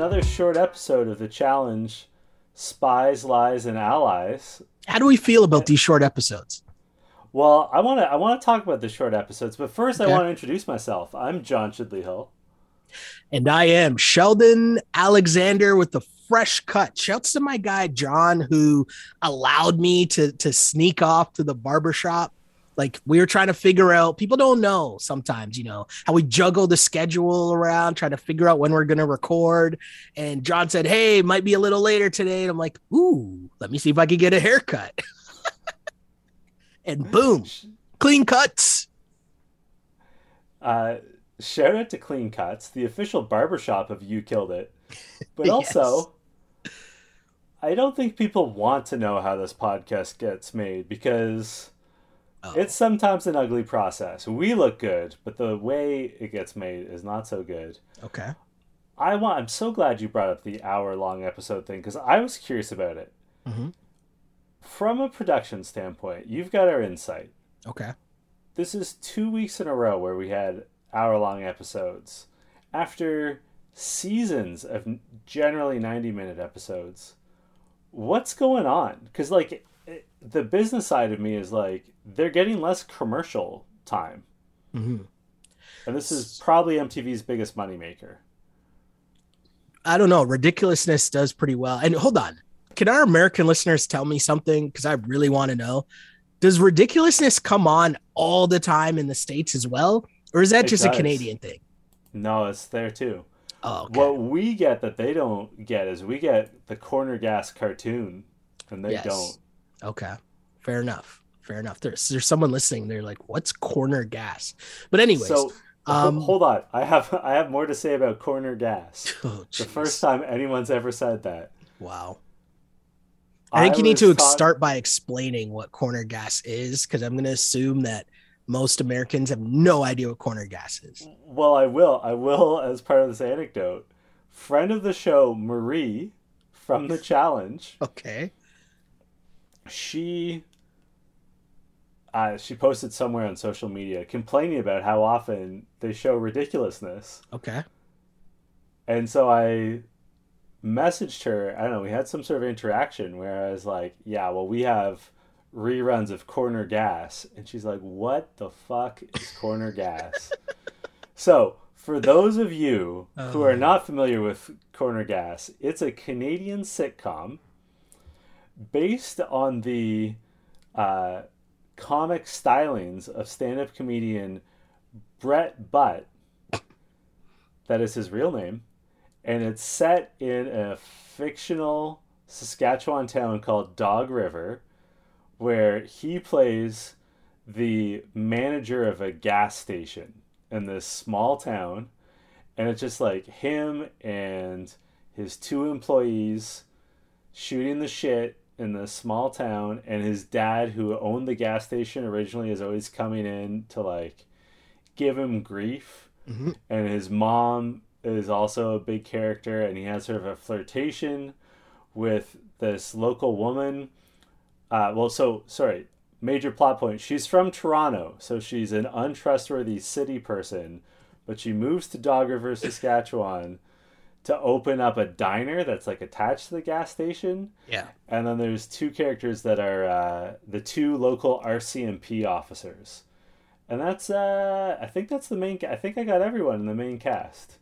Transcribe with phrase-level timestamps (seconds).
[0.00, 2.08] another short episode of the challenge
[2.54, 4.62] Spies, Lies, and Allies.
[4.86, 6.62] How do we feel about these short episodes?
[7.34, 10.10] Well, I want to I want to talk about the short episodes, but first Okay.
[10.10, 11.14] I want to introduce myself.
[11.14, 12.30] I'm John Chidley Hill.
[13.30, 16.96] And I am Sheldon Alexander with the fresh cut.
[16.96, 18.86] Shouts to my guy John who
[19.20, 22.32] allowed me to to sneak off to the barbershop.
[22.76, 26.22] Like we were trying to figure out, people don't know sometimes, you know, how we
[26.22, 29.78] juggle the schedule around, trying to figure out when we're gonna record.
[30.16, 32.42] And John said, Hey, might be a little later today.
[32.42, 34.98] And I'm like, ooh, let me see if I can get a haircut.
[36.84, 37.44] and boom,
[37.98, 38.88] clean cuts.
[40.62, 40.96] Uh,
[41.38, 44.72] shout out to Clean Cuts, the official barbershop of You Killed It.
[45.36, 45.74] But Yes.
[45.74, 46.12] also,
[47.62, 51.70] I don't think people want to know how this podcast gets made because
[52.42, 52.54] Oh.
[52.56, 54.26] it's sometimes an ugly process.
[54.26, 57.78] We look good, but the way it gets made is not so good.
[58.02, 58.30] Okay.
[58.96, 59.38] I want.
[59.38, 62.70] I'm so glad you brought up the hour long episode thing because I was curious
[62.72, 63.12] about it.
[63.46, 63.74] Mhm.
[64.60, 67.30] From a production standpoint, you've got our insight.
[67.66, 67.92] Okay.
[68.56, 72.26] This is two weeks in a row where we had hour long episodes
[72.72, 73.40] after
[73.72, 74.86] seasons of
[75.26, 77.14] generally 90 minute episodes.
[77.90, 79.00] What's going on?
[79.04, 79.64] Because, like,
[80.22, 84.22] the business side of me is like, they're getting less commercial time.
[84.74, 85.06] Mhm.
[85.86, 88.16] And this is probably MTV's biggest moneymaker.
[89.84, 90.22] I don't know.
[90.22, 91.78] Ridiculousness does pretty well.
[91.78, 92.40] And hold on.
[92.76, 94.66] Can our American listeners tell me something?
[94.68, 95.86] Because I really want to know.
[96.40, 100.06] Does ridiculousness come on all the time in the States as well?
[100.32, 100.90] Or is that It just a.
[100.90, 101.60] Canadian thing?
[102.12, 103.24] No, it's there too.
[103.62, 103.98] Oh, okay.
[103.98, 108.24] What we get that they don't get is we get the corner gas cartoon,
[108.70, 109.04] and they Yes.
[109.04, 109.38] don't.
[109.82, 110.14] Okay.
[110.60, 111.22] Fair enough.
[111.42, 111.80] Fair enough.
[111.80, 112.86] There's there's someone listening.
[112.88, 114.54] They're like, what's corner gas?
[114.90, 115.52] But anyways, So
[115.86, 119.12] um, hold on, I have I have more to say about corner gas.
[119.24, 121.50] oh, The first time anyone's ever said that.
[121.78, 122.18] wow.
[123.52, 127.14] I think you need to taught- start by explaining what corner gas is, because I'm
[127.14, 128.06] going to assume that
[128.46, 131.04] most Americans have no idea what corner gas is.
[131.24, 132.00] Well, I will.
[132.04, 133.88] I will as part of this anecdote.
[134.28, 136.12] Friend of the show, Marie
[136.52, 138.30] from the challenge, Okay.
[139.70, 140.44] She
[142.12, 147.22] uh, she posted somewhere on social media complaining about how often they show ridiculousness.
[147.32, 147.62] Okay.
[148.88, 149.82] And so I
[150.64, 151.54] messaged her.
[151.56, 151.82] I don't know.
[151.82, 155.10] We had some sort of interaction where I was like, "Yeah, well, we have
[155.54, 160.32] reruns of Corner Gas," and she's like, "What the fuck is Corner Gas?"
[161.14, 163.56] so, for those of you who are Oh.
[163.56, 167.38] not familiar with Corner Gas, it's a Canadian sitcom
[168.72, 170.14] based on the
[170.74, 171.22] uh,
[171.76, 174.40] comic stylings of stand-up comedian
[175.18, 176.06] Brent Butt.
[177.66, 178.62] That is his real name
[179.24, 184.62] and it's set in a fictional Saskatchewan town called Dog River,
[185.38, 186.94] where he plays
[187.46, 191.88] the manager of a gas station in this small town,
[192.56, 194.74] and it's just like him and
[195.12, 196.64] his two employees
[197.32, 202.04] shooting the shit in this small town, and his dad, who owned the gas station
[202.04, 204.26] originally, is always coming in to like
[204.96, 206.06] give him grief.
[206.28, 206.54] Mhm.
[206.68, 211.32] and his mom is also a big character and he has sort of a flirtation
[211.94, 213.88] with this local woman.
[214.70, 215.86] Uh, well so sorry
[216.20, 217.00] major plot point.
[217.00, 220.82] She's from toronto so she's an untrustworthy city person
[221.26, 223.58] but she moves to dog river saskatchewan
[224.24, 227.86] to open up a diner that's like attached to the gas station Yeah.
[228.08, 233.04] and then there's two characters that are uh, the two local RCMP officers.
[233.68, 236.66] And that's uh I think that's the main ca- I think I got everyone in
[236.66, 237.58] the main cast.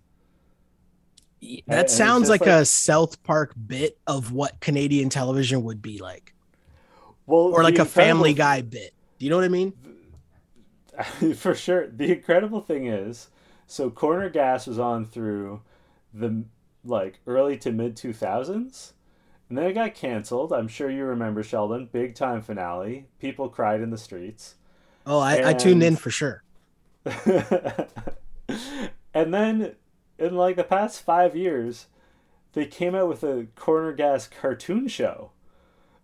[1.69, 5.81] That it's sounds just like, like- a South Park bit of what Canadian television would
[5.83, 6.35] be like,
[7.27, 8.95] Well, or like a Family Guy bit.
[9.19, 9.75] Do you know what I mean?
[11.37, 11.87] for sure.
[11.89, 13.29] The incredible thing is,
[13.67, 15.61] so Corner Gas was on through
[16.13, 16.45] the
[16.85, 18.93] like early to mid 2000s.
[19.49, 20.53] And then it got canceled.
[20.53, 23.07] I'm sure you remember Sheldon, big time finale.
[23.19, 24.57] People cried in the streets.
[25.07, 26.43] Oh, I, I tuned in for sure.
[29.15, 29.75] and then
[30.19, 31.87] in like the past five years,
[32.53, 35.31] they came out with a corner gas cartoon show.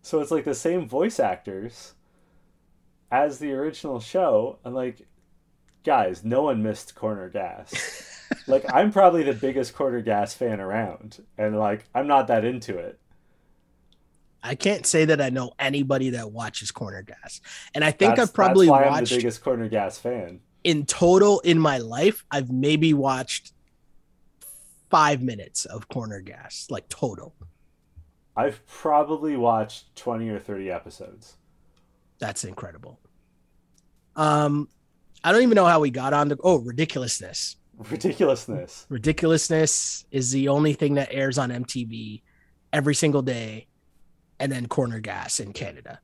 [0.00, 1.94] So it's like the same voice actors
[3.10, 4.58] as the original show.
[4.64, 5.06] And like,
[5.84, 8.10] guys, no one missed corner gas.
[8.46, 11.24] like, I'm probably the biggest corner gas fan around.
[11.38, 12.98] And like, I'm not that into it.
[14.42, 17.40] I can't say that I know anybody that watches Corner Gas,
[17.74, 20.40] and I think That's- I've probably why I'm watched the biggest corner gas fan.
[20.64, 22.26] in total in my life.
[22.30, 23.52] I've maybe watched
[24.90, 27.34] five minutes of corner gas, like total.
[28.36, 31.36] I've probably watched 20 or 30 episodes.
[32.18, 33.00] That's incredible.
[34.14, 34.68] Um,
[35.22, 37.56] I don't even know how we got on to oh ridiculousness.
[37.90, 38.86] Ridiculousness.
[38.88, 42.22] Ridiculousness is the only thing that airs on MTV
[42.72, 43.66] every single day,
[44.38, 46.00] and then Corner Gas in Canada.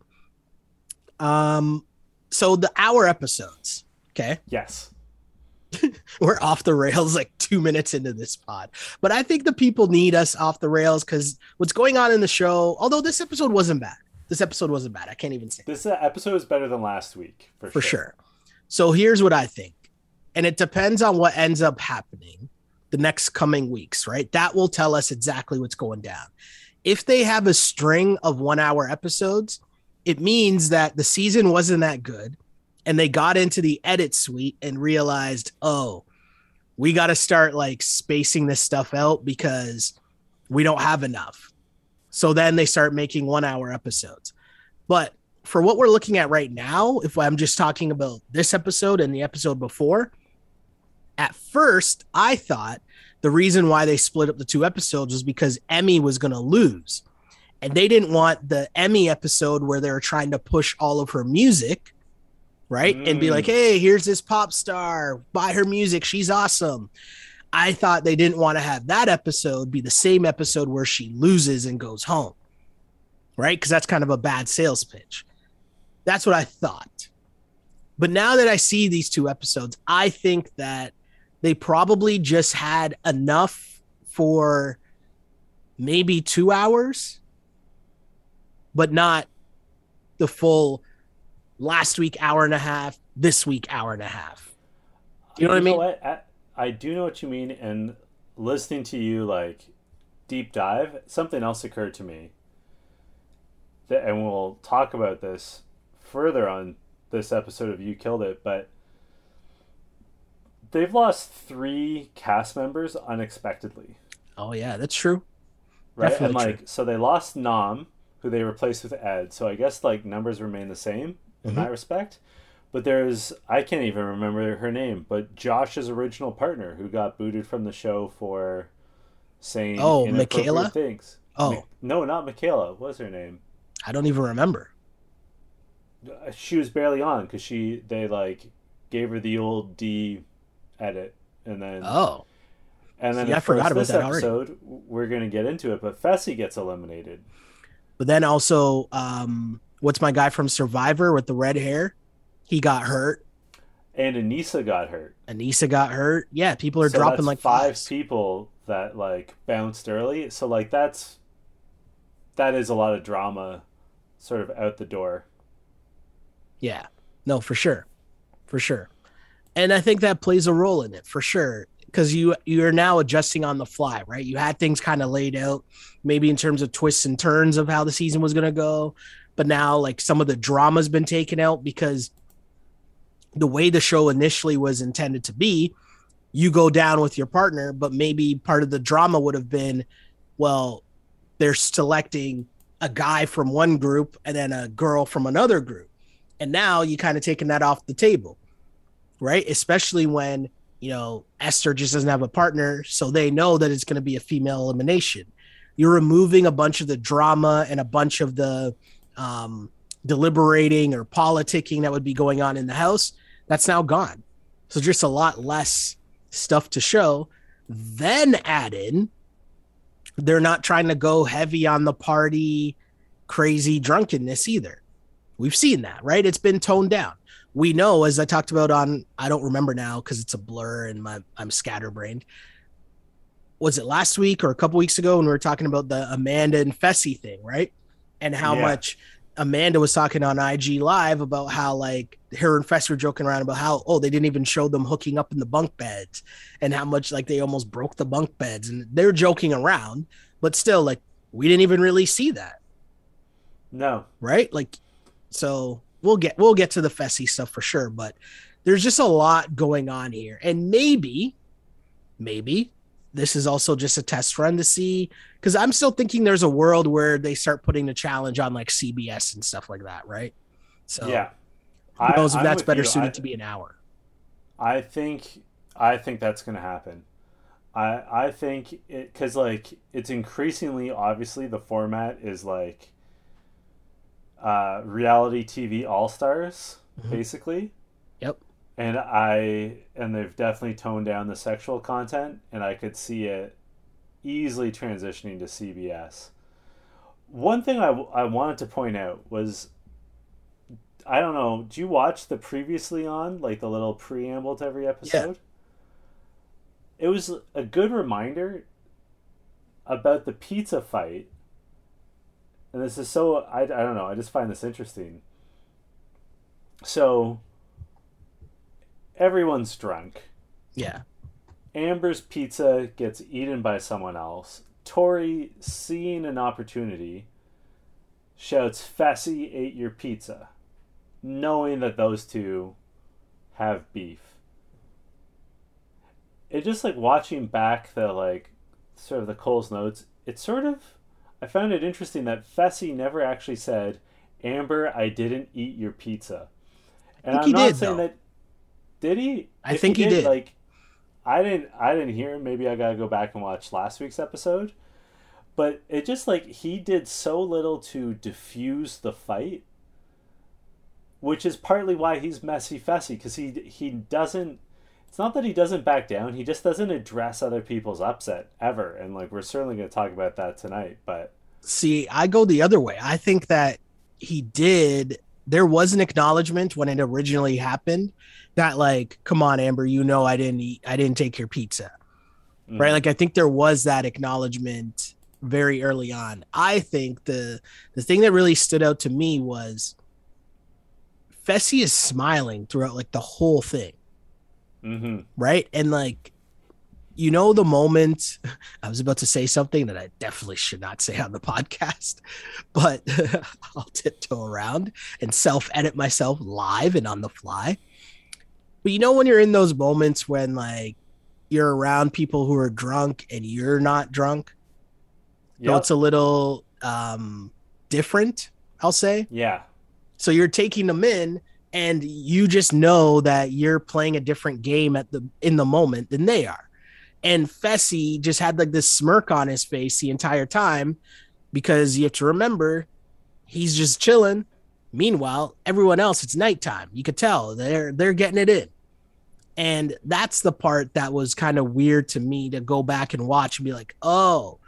[1.18, 1.84] Um,
[2.30, 4.92] so the hour episodes, okay, Yes.
[6.20, 8.70] we're off the rails like two minutes into this pod,
[9.00, 12.20] but I think the people need us off the rails because what's going on in
[12.20, 12.76] the show.
[12.80, 13.96] Although this episode wasn't bad,
[14.28, 15.08] this episode wasn't bad.
[15.08, 18.14] I can't even say This uh, episode is better than last week, for, for sure.
[18.66, 19.74] So here's what I think,
[20.34, 22.48] and it depends on what ends up happening
[22.90, 24.30] the next coming weeks, right?
[24.32, 26.26] That will tell us exactly what's going down.
[26.84, 29.60] If they have a string of one hour episodes,
[30.04, 32.36] it means that the season wasn't that good
[32.86, 36.04] and they got into the edit suite and realized, oh,
[36.76, 39.92] we got to start like spacing this stuff out because
[40.48, 41.52] we don't have enough.
[42.08, 44.32] So then they start making one hour episodes.
[44.88, 45.12] But
[45.44, 49.14] for what we're looking at right now, if I'm just talking about this episode and
[49.14, 50.10] the episode before,
[51.20, 52.80] at first I thought
[53.20, 56.38] the reason why they split up the two episodes was because Emy was going to
[56.40, 57.02] lose.
[57.60, 61.10] And they didn't want the Emy episode where they were trying to push all of
[61.10, 61.92] her music,
[62.70, 62.96] right?
[63.06, 63.32] And be Mm.
[63.32, 66.02] like, hey, here's this pop star, buy her music.
[66.04, 66.88] She's awesome.
[67.52, 71.10] I thought they didn't want to have that episode be the same episode where she
[71.14, 72.32] loses and goes home,
[73.36, 73.58] right?
[73.58, 75.26] Because that's kind of a bad sales pitch.
[76.06, 77.08] That's what I thought.
[77.98, 80.94] But now that I see these two episodes, I think that
[81.40, 84.78] they probably just had enough for
[85.78, 87.20] maybe two hours,
[88.74, 89.26] but not
[90.18, 90.82] the full
[91.58, 94.54] last week hour and a half, this week hour and a half.
[95.38, 95.80] You know what I mean?
[95.80, 96.18] I,
[96.56, 97.96] I do know what you mean, and
[98.36, 99.64] listening to you like
[100.28, 102.32] deep dive, something else occurred to me.
[103.88, 105.62] That, and we'll talk about this
[105.98, 106.76] further on
[107.10, 108.68] this episode of You Killed It, but
[110.70, 113.96] they've lost three cast members unexpectedly,
[114.36, 115.22] Oh yeah, that's true.
[115.96, 116.10] right?
[116.10, 116.50] Definitely and true.
[116.60, 117.86] like, so they lost Nam,
[118.20, 119.32] who they replaced with Ed.
[119.32, 121.54] So I guess like numbers remain the same in Mhm.
[121.56, 122.18] that respect.
[122.72, 127.46] But there's I can't even remember her name, but Josh's original partner who got booted
[127.46, 128.68] from the show for
[129.40, 130.68] saying Oh, Michaela?
[130.70, 131.18] things.
[131.36, 131.50] Oh.
[131.52, 132.70] Mi- no, not Michaela.
[132.74, 133.40] What was her name?
[133.86, 134.70] I don't even remember.
[136.08, 138.46] Uh, She was barely on because she they like
[138.90, 140.24] gave her the old D
[140.80, 142.26] edit, and then Oh,
[142.98, 144.26] and then see, I forgot about this that already.
[144.26, 147.22] episode we're gonna get into it, but Fessy gets eliminated.
[147.98, 151.94] but then also, um, what's my guy from Survivor with the red hair?
[152.44, 153.24] He got hurt.
[153.94, 155.14] And Aneesa got hurt.
[155.28, 156.28] Aneesa got hurt.
[156.32, 157.88] Yeah, people are So dropping like five flies.
[157.88, 160.30] people that like bounced early.
[160.30, 161.18] So like that's
[162.36, 163.62] that is a lot of drama
[164.18, 165.26] sort of out the door.
[166.60, 166.86] Yeah,
[167.26, 167.86] no, for sure,
[168.46, 168.88] for sure,
[169.56, 172.98] and I think that plays a role in it for sure because you you're now
[172.98, 174.24] adjusting on the fly, right?
[174.24, 175.64] You had things kind of laid out,
[176.04, 178.94] maybe in terms of twists and turns of how the season was gonna go,
[179.36, 182.10] but now like some of the drama's been taken out because
[183.34, 185.74] the way the show initially was intended to be,
[186.32, 189.84] you go down with your partner, but maybe part of the drama would have been,
[190.38, 190.82] well,
[191.38, 192.46] they're selecting
[192.80, 195.88] a guy from one group and then a girl from another group.
[196.38, 198.38] And now you kind of taking that off the table,
[199.20, 199.46] right?
[199.48, 200.48] Especially when,
[200.80, 202.82] you know, Esther just doesn't have a partner.
[202.84, 205.30] So they know that it's going to be a female elimination.
[205.76, 208.74] You're removing a bunch of the drama and a bunch of the
[209.16, 209.70] um,
[210.04, 213.12] deliberating or politicking that would be going on in the house.
[213.46, 214.22] That's now gone.
[214.68, 215.96] So just a lot less
[216.30, 217.28] stuff to show.
[217.68, 219.10] Then add in,
[220.16, 222.76] they're not trying to go heavy on the party,
[223.26, 224.82] crazy drunkenness either.
[225.38, 226.26] We've seen that, right?
[226.26, 227.12] It's been toned down.
[227.52, 230.86] We know, as I talked about on, I don't remember now because it's a blur
[230.86, 232.24] and my I'm scatterbrained.
[233.58, 236.06] Was it last week or a couple weeks ago when we were talking about the
[236.12, 237.72] Amanda and Fessy thing, right?
[238.20, 238.62] And how Yeah.
[238.62, 238.96] much
[239.36, 243.42] Amanda was talking on IG Live about how like her and Fess were joking around
[243.42, 246.22] about how oh they didn't even show them hooking up in the bunk beds
[246.60, 250.06] and how much like they almost broke the bunk beds and they're joking around,
[250.40, 251.00] but still like
[251.32, 252.56] we didn't even really see that,
[253.72, 254.04] No.
[254.20, 254.52] right?
[254.52, 254.76] Like
[255.30, 258.16] so we'll get we'll get to the Fessy stuff for sure, but
[258.64, 260.38] there's just a lot going on here.
[260.42, 261.36] And maybe
[262.18, 262.72] maybe
[263.12, 266.50] this is also just a test run to see because I'm still thinking there's a
[266.50, 270.32] world where they start putting the challenge on like CBS and stuff like that, right?
[270.86, 271.30] So yeah.
[271.94, 272.88] who knows if I'm that's better you.
[272.88, 273.76] suited I, to be an hour.
[274.58, 275.42] I think
[275.74, 277.04] I think that's gonna happen.
[277.74, 282.92] I I think it because like it's increasingly obviously the format is like
[284.42, 287.10] uh, reality TV all stars Mhm.
[287.10, 287.72] basically,
[288.20, 288.38] Yep.
[288.76, 293.56] and I and they've definitely toned down the sexual content, and I could see it
[294.24, 296.30] easily transitioning to CBS.
[297.28, 299.70] One thing I, I wanted to point out was
[301.06, 304.86] I don't know, do you watch the previously on, like the little preamble to every
[304.86, 305.38] episode?
[306.98, 308.64] It was a good reminder
[309.86, 311.26] about the pizza fight.
[312.72, 315.22] And this is so, I, I don't know, I just find this interesting.
[316.82, 317.40] So,
[319.16, 320.22] everyone's drunk.
[320.74, 321.02] Yeah.
[321.74, 324.62] Amber's pizza gets eaten by someone else.
[324.84, 327.26] Tori, seeing an opportunity,
[328.36, 330.48] shouts, Fessy ate your pizza,
[331.22, 332.74] knowing that those two
[333.54, 334.20] have beef.
[336.48, 338.50] It just like watching back the like
[338.96, 340.82] sort of the Cole's notes, it's sort of
[341.42, 343.98] I found it interesting that Fessy never actually said,
[344.44, 346.48] Amber, I didn't eat your pizza.
[347.24, 348.02] And think I'm he not did, saying though.
[348.02, 348.16] that
[349.00, 349.48] did he?
[349.64, 350.24] I If think he did.
[350.24, 350.52] Like
[351.24, 352.44] I didn't I didn't hear him.
[352.44, 354.72] Maybe I gotta go back and watch last week's episode.
[355.56, 359.64] But it just like he did so little to diffuse the fight.
[361.20, 364.58] Which is partly why he's messy fessy, because he he doesn't
[365.10, 368.94] it's not that he doesn't back down, he just doesn't address other people's upset ever.
[368.94, 372.80] And like we're certainly gonna talk about that tonight, but See, I go the other
[372.80, 372.96] way.
[373.00, 373.78] I think that
[374.18, 375.18] he did.
[375.46, 378.12] There was an acknowledgement when it originally happened
[378.54, 381.92] that, like, come on, Amber, you know, I didn't eat, I didn't take your pizza,
[382.70, 382.92] mm, right?
[382.92, 386.44] Like, I think there was that acknowledgement very early on.
[386.52, 387.60] I think the
[387.94, 389.94] the thing that really stood out to me was
[391.46, 393.92] Fessy is smiling throughout like the whole thing,
[394.84, 395.20] mm-hmm.
[395.36, 395.68] right?
[395.72, 396.32] And like,
[397.16, 398.38] you know, the moment
[398.82, 402.20] I was about to say something that I definitely should not say on the podcast,
[402.72, 403.02] but
[403.76, 407.76] I'll tiptoe around and self edit myself live and on the fly.
[408.82, 410.96] But you know, when you're in those moments when like
[411.50, 414.52] you're around people who are drunk and you're not drunk,
[415.62, 415.78] so Yep.
[415.80, 417.50] it's a little um,
[417.90, 419.26] different, I'll say.
[419.30, 419.62] yeah.
[420.16, 421.40] So you're taking them in
[421.72, 426.10] and you just know that you're playing a different game at the in the moment
[426.10, 426.68] than they are.
[427.22, 430.96] And Fessy just had like this smirk on his face the entire time
[431.52, 432.86] because you have to remember
[433.46, 434.46] he's just chilling.
[434.92, 436.88] Meanwhile, everyone else it's nighttime.
[436.92, 438.68] You could tell they're they're getting it in.
[439.56, 443.26] And that's the part that was kind of weird to me to go back and
[443.26, 444.58] watch and be like, "Oh,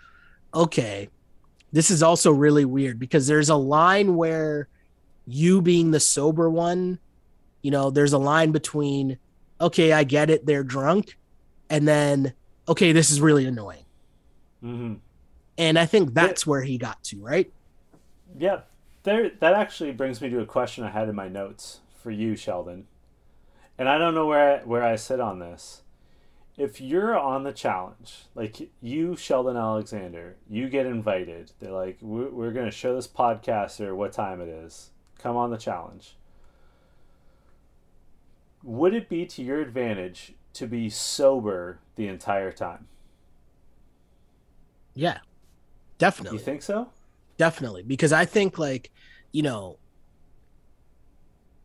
[0.52, 1.09] okay.
[1.73, 4.68] This is also really weird because there's a line where
[5.26, 6.99] you being the sober one,
[7.62, 9.19] you know, there's a line between,
[9.61, 11.17] okay, I get it, they're drunk,
[11.71, 12.35] and then,
[12.69, 13.85] okay, this is really annoying.
[14.62, 14.95] Mm-hmm.
[15.59, 17.52] And I think that's where he got to, right?
[18.38, 18.61] Yeah,
[19.02, 19.31] there.
[19.41, 22.87] That actually brings me to a question I had in my notes for you, Sheldon.
[23.79, 25.83] And I don't know where I, where I sit on this.
[26.57, 31.52] If you're on the challenge, like you, Sheldon Alexander, you get invited.
[31.61, 34.91] They're like, we're, we're going to show this podcaster what time it is.
[35.23, 36.17] Come on the challenge.
[38.64, 42.88] Would it be to your advantage to be sober the entire time?
[44.95, 45.19] Yeah.
[45.99, 46.38] Definitely.
[46.38, 46.88] You think so?
[47.37, 47.85] Definitely.
[47.85, 48.91] Because I think, like,
[49.31, 49.79] you know,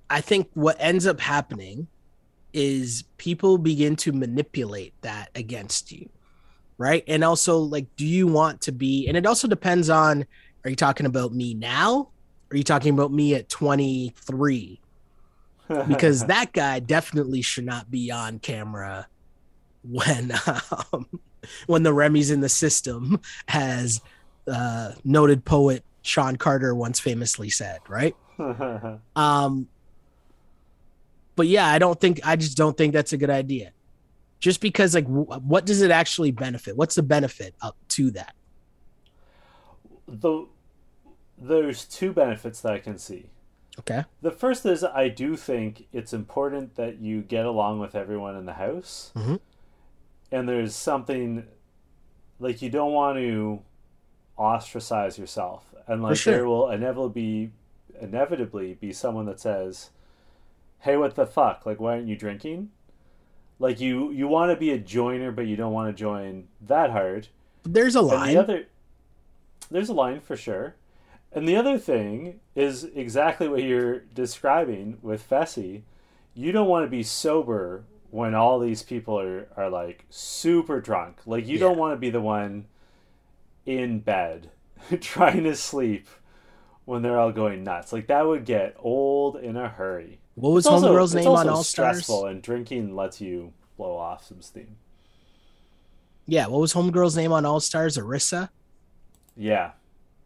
[0.09, 1.87] I think what ends up happening
[2.53, 6.09] is people begin to manipulate that against you.
[6.77, 7.03] Right.
[7.07, 10.25] And also, like, do you want to be, and it also depends on
[10.63, 12.09] are you talking about me now?
[12.51, 14.79] Are you talking about me at 23?
[15.87, 19.07] Because that guy definitely should not be on camera
[19.83, 20.31] when
[20.93, 21.07] um,
[21.67, 24.01] when the Remy's in the system, as
[24.47, 28.15] uh, noted poet Shawn Carter once famously said, right?
[29.15, 29.67] Um,
[31.35, 33.71] but yeah, I don't think I just don't think that's a good idea.
[34.39, 36.77] Just because, like, w- what does it actually benefit?
[36.77, 38.35] What's the benefit up to that?
[40.07, 40.45] the
[41.37, 43.29] there's two benefits that I can see.
[43.79, 44.05] Okay.
[44.21, 48.45] The first is I do think it's important that you get along with everyone in
[48.45, 49.11] the house.
[49.15, 49.39] Mhm.
[50.31, 51.45] And there's something
[52.39, 53.61] like you don't want to
[54.37, 55.73] ostracize yourself.
[55.87, 56.33] And like sure.
[56.33, 57.51] there will inevitably be
[58.01, 59.89] inevitably be someone that says,
[60.79, 61.65] "Hey, what the fuck?
[61.65, 62.71] Like why aren't you drinking?"
[63.59, 66.91] Like you you want to be a joiner but you don't want to join that
[66.91, 67.27] hard.
[67.63, 68.33] There's a And line.
[68.33, 68.65] the other,
[69.71, 70.75] there's a line for sure.
[71.37, 75.83] And the other thing is exactly what you're describing with Fessy.
[76.33, 81.17] You don't want to be sober when all these people are, are like super drunk.
[81.27, 81.59] Like you Yeah.
[81.67, 82.65] don't want to be the one
[83.67, 84.49] in bed
[84.99, 86.07] trying to sleep
[86.85, 87.93] when they're all going nuts.
[87.93, 90.17] Like that would get old in a hurry.
[90.33, 91.97] What was Homegirl's name on All Stars?
[91.97, 94.77] stressful, and drinking lets you blow off some steam.
[96.25, 97.95] Yeah, what was Homegirl's name on All Stars?
[97.95, 98.49] Arissa,
[99.35, 99.73] Yeah,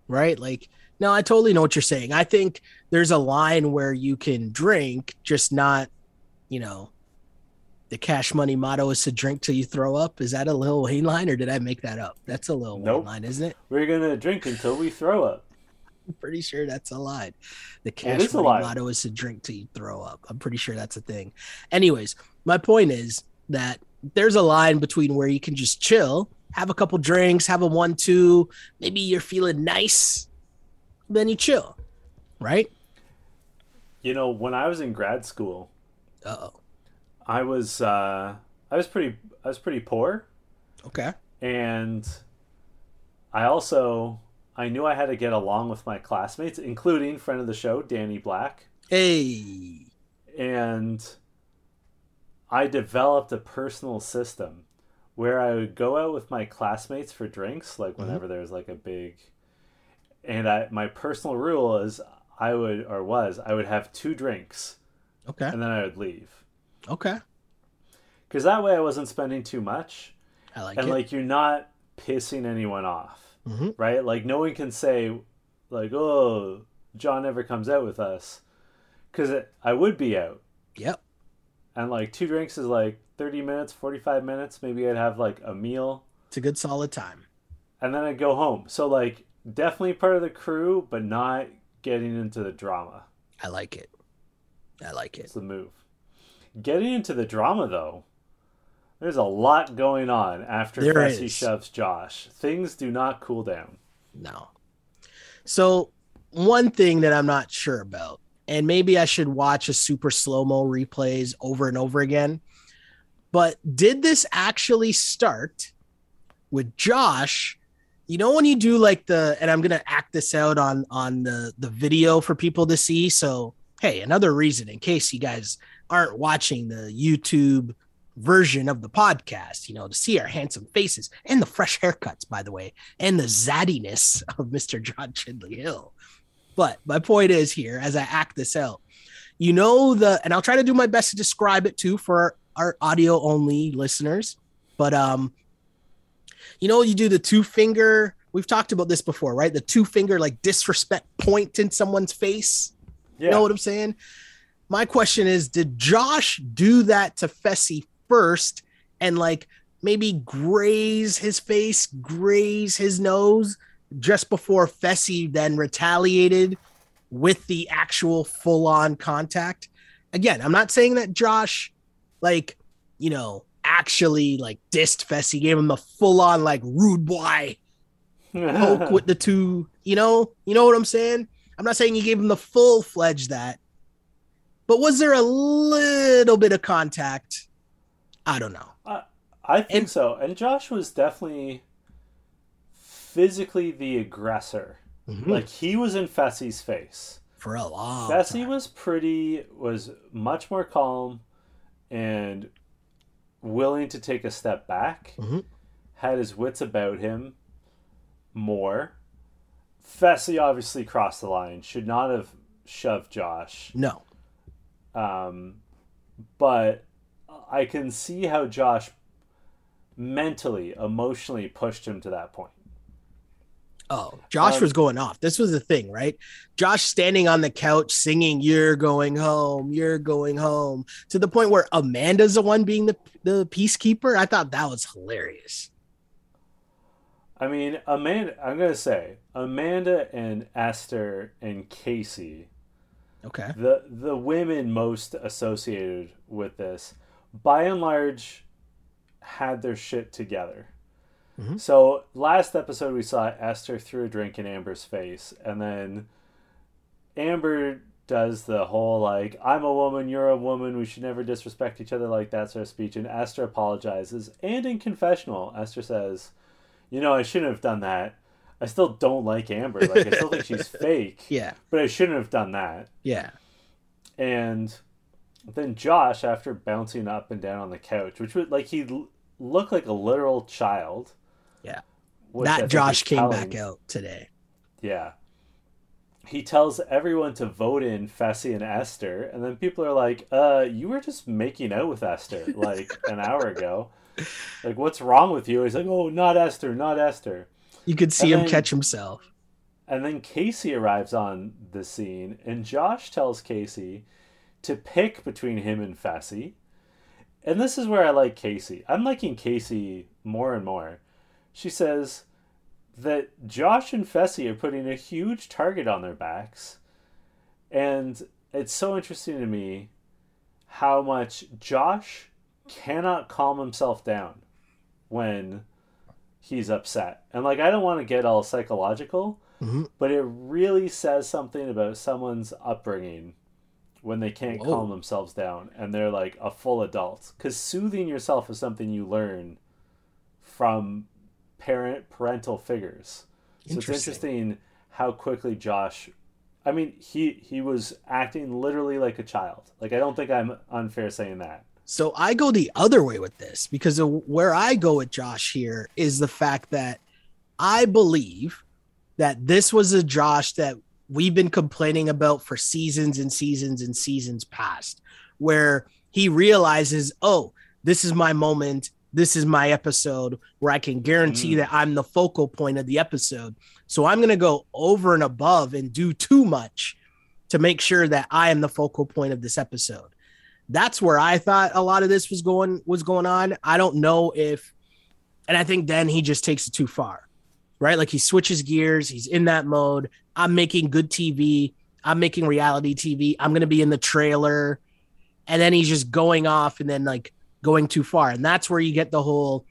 [0.08, 0.40] right?
[0.40, 0.70] Like,
[1.02, 2.14] no, I totally know what you're saying.
[2.14, 5.90] I think there's a line where you can drink, just not,
[6.48, 6.92] you know,
[7.90, 10.22] the cash money motto is to drink till you throw up.
[10.22, 12.18] Is that a Lil Wayne line or did I make that up?
[12.28, 12.98] That's a Lil Nope.
[12.98, 13.58] Wayne line, isn't it?
[13.70, 15.44] we're gonna drink until we throw up.
[16.08, 17.34] I'm pretty sure that's a line.
[17.84, 20.20] The cash money motto is to drink till you throw up.
[20.30, 21.32] I'm pretty sure that's a thing.
[21.72, 22.16] Anyways,
[22.46, 23.80] my point is that
[24.14, 27.68] there's a line between where you can just chill, have a couple drinks, have a
[27.68, 30.28] one, two, maybe you're feeling nice,
[31.16, 31.78] then you chill,
[32.40, 32.72] right?
[34.02, 35.70] You know, when I was in grad school,
[36.26, 36.54] oh.
[37.28, 38.36] I was uh,
[38.72, 40.26] I was pretty I was pretty poor,
[40.86, 41.14] Okay.
[41.42, 42.08] and
[43.34, 44.20] I also
[44.58, 47.82] I knew I had to get along with my classmates, including friend of the show
[47.82, 49.86] Danny Black, Hey.
[50.38, 51.08] and
[52.50, 54.64] I developed a personal system
[55.16, 58.68] where I would go out with my classmates for drinks, like whenever there was like
[58.68, 59.18] a big,
[60.24, 62.00] and I my personal rule is
[62.40, 64.78] I would or was I would have two drinks
[65.30, 65.46] Okay.
[65.48, 66.30] and then I would leave
[66.90, 67.18] Okay.
[68.28, 70.14] because that way I wasn't spending too much.
[70.56, 70.92] I like and it.
[70.92, 73.74] like you're not pissing anyone off Mhm.
[73.78, 75.16] right like no one can say
[75.70, 76.62] like oh
[76.98, 78.42] john never comes out with us
[79.12, 80.42] because i would be out
[80.78, 81.02] Yep.
[81.76, 85.54] and like two drinks is like 30 minutes 45 minutes maybe i'd have like a
[85.56, 87.26] meal It's a good solid time.
[87.82, 91.48] and then i'd go home so like definitely part of the crew but not
[91.82, 93.04] getting into the drama
[93.44, 93.90] I like it.
[94.86, 95.26] I like it.
[95.26, 95.72] it's the move
[96.62, 98.04] getting into the drama though
[99.02, 102.30] there's a lot going on after There Fessy shoves Josh.
[102.36, 103.78] Things do not cool down.
[104.14, 104.50] No.
[105.44, 105.90] So
[106.30, 110.46] one thing that I'm not sure about, and maybe I should watch a super slow
[110.46, 112.42] mo replays over and over again.
[113.32, 115.72] But did this actually start
[116.52, 117.58] with Josh?
[118.12, 121.24] You know when you do like the, and I'm gonna act this out on on
[121.24, 123.08] the the video for people to see.
[123.08, 125.58] So hey, another reason in case you guys
[125.90, 127.74] aren't watching the YouTube
[128.18, 132.28] version of the podcast, you know, to see our handsome faces and the fresh haircuts,
[132.28, 134.82] by the way, and the zaddiness of Mr.
[134.82, 135.94] John Chidley Hill.
[136.58, 138.82] But my point is here, as I act this out,
[139.38, 142.36] you know, the, and I'll try to do my best to describe it too for
[142.58, 144.36] our audio only listeners.
[144.76, 145.32] But, um,
[146.62, 149.52] you know, you do the two finger, we've talked about this before, right?
[149.52, 152.74] The two finger, like disrespect point in someone's face.
[153.18, 153.26] Yeah.
[153.26, 153.96] You know what I'm saying?
[154.70, 158.64] My question is, did Josh do that to Fessy first
[159.00, 159.48] and like
[159.82, 163.58] maybe graze his face, graze his nose
[164.00, 166.58] just before Fessy then retaliated
[167.10, 169.68] with the actual full on contact?
[170.14, 171.74] Again, I'm not saying that Josh,
[172.22, 172.56] like,
[173.00, 173.44] you know,
[173.80, 177.56] actually like dissed Fessy, gave him the full on like rude boy
[178.34, 181.28] poke with the two, you know, you know what I'm saying?
[181.58, 183.60] I'm not saying he gave him the full fledged that,
[184.68, 187.48] but was there a little bit of contact?
[188.26, 188.70] I don't know.
[189.44, 190.16] I think And- so.
[190.16, 191.64] And Josh was definitely
[192.74, 194.78] physically the aggressor.
[195.08, 197.20] Like Like he was in Fessy's face.
[197.38, 198.50] for a long Fessy time.
[198.50, 201.22] was pretty was much more calm
[201.90, 202.50] and
[203.42, 205.14] willing to take a step back.
[205.18, 205.46] Mhm.
[205.96, 207.36] Had his wits about him
[208.34, 208.94] more.
[209.84, 211.62] Fessy obviously crossed the line.
[211.62, 212.30] Should not have
[212.66, 213.72] shoved Josh.
[213.76, 214.04] no.
[214.94, 215.62] Um,
[216.38, 216.84] but
[217.50, 218.92] I can see how Josh
[219.96, 222.52] mentally, emotionally pushed him to that point.
[223.94, 225.20] Oh, Josh Um, was going off.
[225.20, 226.18] This was the thing, right?
[226.56, 231.50] Josh standing on the couch singing, You're going home, you're going home, to the point
[231.50, 234.16] where Amanda's the one being the, the peacekeeper.
[234.18, 235.72] I thought that was hilarious.
[237.38, 242.46] I mean, Amanda, I'm going to say Amanda and Esther and Kaycee,
[243.26, 243.52] Okay.
[243.58, 246.94] the, the women most associated with this,
[247.44, 248.46] by and large,
[249.20, 250.68] had their shit together.
[251.42, 251.60] Mhm.
[251.60, 256.08] So last episode we saw Esther threw a drink in Amber's face, and then
[257.18, 261.80] Amber does the whole like I'm a woman, you're a woman, we should never disrespect
[261.80, 266.32] each other like that sort of speech, and Esther apologizes, and in confessional, Esther says,
[266.90, 268.16] "You know, I shouldn't have done that.
[268.60, 269.80] I still don't like Amber.
[269.82, 271.54] Like I still think she's fake, Yeah.
[271.70, 273.32] but I shouldn't have done that." Yeah.
[274.18, 274.76] And
[275.56, 279.08] then Josh, after bouncing up and down on the couch, which would like he
[279.40, 281.14] looked like a literal child.
[281.64, 281.82] Yeah.
[282.34, 283.50] that Josh came telling.
[283.50, 284.30] back out today.
[284.82, 285.14] Yeah.
[286.28, 290.66] He tells everyone to vote in Fessy and Esther, and then people are like, uh,
[290.70, 293.90] you were just making out with Esther like an hour ago.
[294.64, 295.64] Like, what's wrong with you?
[295.64, 297.48] He's like, oh, not Esther, not Esther.
[297.86, 299.28] You could see And him then- catch himself.
[299.88, 304.04] And then Kaycee arrives on the scene, and Josh tells Kaycee
[304.62, 306.54] to pick between him and Fessy.
[307.44, 308.84] And this is where I like Kaycee.
[308.88, 311.01] I'm liking Kaycee more and more.
[311.54, 312.24] She says
[312.98, 316.78] that Josh and Fessy are putting a huge target on their backs.
[317.70, 318.22] And
[318.54, 319.90] it's so interesting to me
[320.68, 322.30] how much Josh
[322.68, 324.42] cannot calm himself down
[325.10, 325.66] when
[326.40, 327.24] he's upset.
[327.34, 329.90] And like I don't want to get all psychological, Mhm.
[330.00, 333.36] but it really says something about someone's upbringing
[334.02, 334.74] when they can't Whoa.
[334.78, 337.34] calm themselves down and they're like a full adult.
[337.38, 339.60] Because soothing yourself is something you learn
[340.42, 341.08] from
[341.62, 343.26] parent parental figures.
[343.68, 344.58] So it's Interesting.
[344.90, 346.10] how quickly Josh.
[346.66, 349.72] I mean, he he was acting literally like a child.
[349.80, 351.64] Like I don't think I'm unfair saying that.
[351.86, 355.90] So I go the other way with this because where I go with Josh here
[355.96, 357.00] is the fact that
[357.60, 358.64] I believe
[359.18, 360.78] that this was a Josh that
[361.10, 365.02] we've been complaining about for seasons and seasons and seasons past,
[365.38, 368.92] where he realizes, oh, this is my moment.
[369.14, 371.58] This is my episode where I can guarantee Mm.
[371.58, 373.56] that I'm the focal point of the episode.
[373.88, 376.96] So I'm going to go over and above and do too much
[377.50, 380.10] to make sure that I am the focal point of this episode
[380.70, 383.58] that's where I thought a lot of this was going was going on.
[383.62, 384.74] I don't know if
[385.46, 387.28] and I think then he just takes it too far.
[387.78, 387.98] Right?
[387.98, 390.10] Like he switches gears, he's in that mode.
[390.34, 391.74] I'm making good TV.
[392.06, 393.36] I'm making reality TV.
[393.38, 394.80] I'm going to be in the trailer.
[395.46, 398.30] And then he's just going off and then like going too far.
[398.30, 399.66] And that's where you get the whole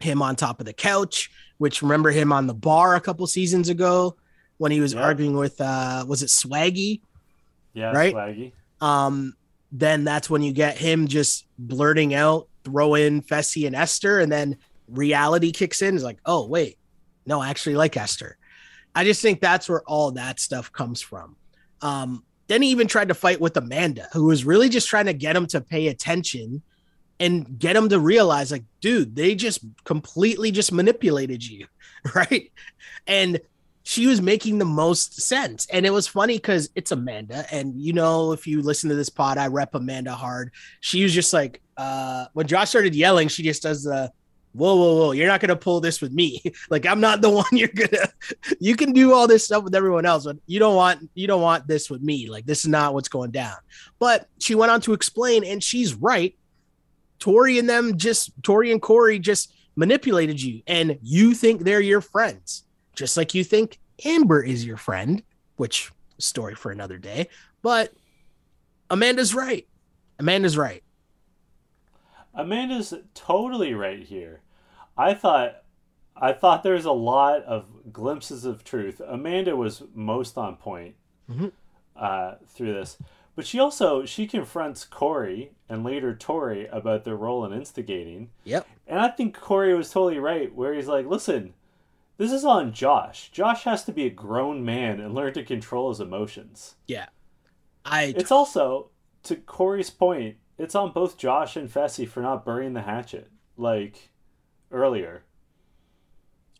[0.00, 3.68] him on top of the couch, which remember him on the bar a couple seasons
[3.68, 4.16] ago
[4.58, 7.00] when he was arguing with uh was it Swaggy?
[7.74, 8.14] Yeah, Right?
[8.14, 8.52] Swaggy.
[8.80, 9.34] um,
[9.74, 14.30] then that's when you get him just blurting out, throw in Fessy and Esther, and
[14.30, 15.96] then reality kicks in.
[15.96, 16.78] Is like, oh wait,
[17.24, 18.36] no, I actually like Esther.
[18.94, 21.36] I just think that's where all that stuff comes from.
[21.80, 25.14] Um, then he even tried to fight with Amanda, who was really just trying to
[25.14, 26.62] get him to pay attention
[27.22, 31.66] and get them to realize, like, dude, they just completely just manipulated you,
[32.14, 32.50] right?
[33.06, 33.40] And
[33.84, 35.68] she was making the most sense.
[35.72, 37.46] And it was funny because it's Amanda.
[37.52, 40.50] And you know, if you listen to this pod, I rep Amanda hard.
[40.80, 44.12] She was just like, uh, when Josh started yelling, she just does the
[44.52, 46.42] whoa, whoa, whoa, you're not gonna pull this with me.
[46.70, 48.08] like I'm not the one you're gonna
[48.58, 51.42] you can do all this stuff with everyone else, but you don't want you don't
[51.42, 52.28] want this with me.
[52.28, 53.56] Like this is not what's going down.
[54.00, 56.34] But she went on to explain, and she's right.
[57.22, 62.00] Tori and them just Tori and Corey just manipulated you, and you think they're your
[62.00, 62.64] friends
[62.96, 65.22] just like you think Amber is your friend,
[65.56, 67.28] which story for another day.
[67.62, 67.92] But
[68.90, 69.66] Amanda's right.
[70.18, 70.82] Amanda's right.
[72.34, 74.40] Amanda's totally right here.
[74.96, 75.62] I thought
[76.16, 79.00] I thought there was a lot of glimpses of truth.
[79.06, 80.94] Amanda was most on point
[81.30, 81.52] Mhm.
[81.96, 82.98] uh, through this,
[83.34, 88.66] but she also she confronts Corey and later Tori about their role in instigating, Yep.
[88.86, 90.54] and I think Corey was totally right.
[90.54, 91.54] Where he's like, "Listen,
[92.18, 93.30] this is on Josh.
[93.30, 97.06] Josh has to be a grown man and learn to control his emotions." Yeah.
[97.84, 98.90] I It's also
[99.24, 100.36] to Corey's point.
[100.58, 104.10] It's on both Josh and Fessy for not burying the hatchet like
[104.70, 105.24] earlier.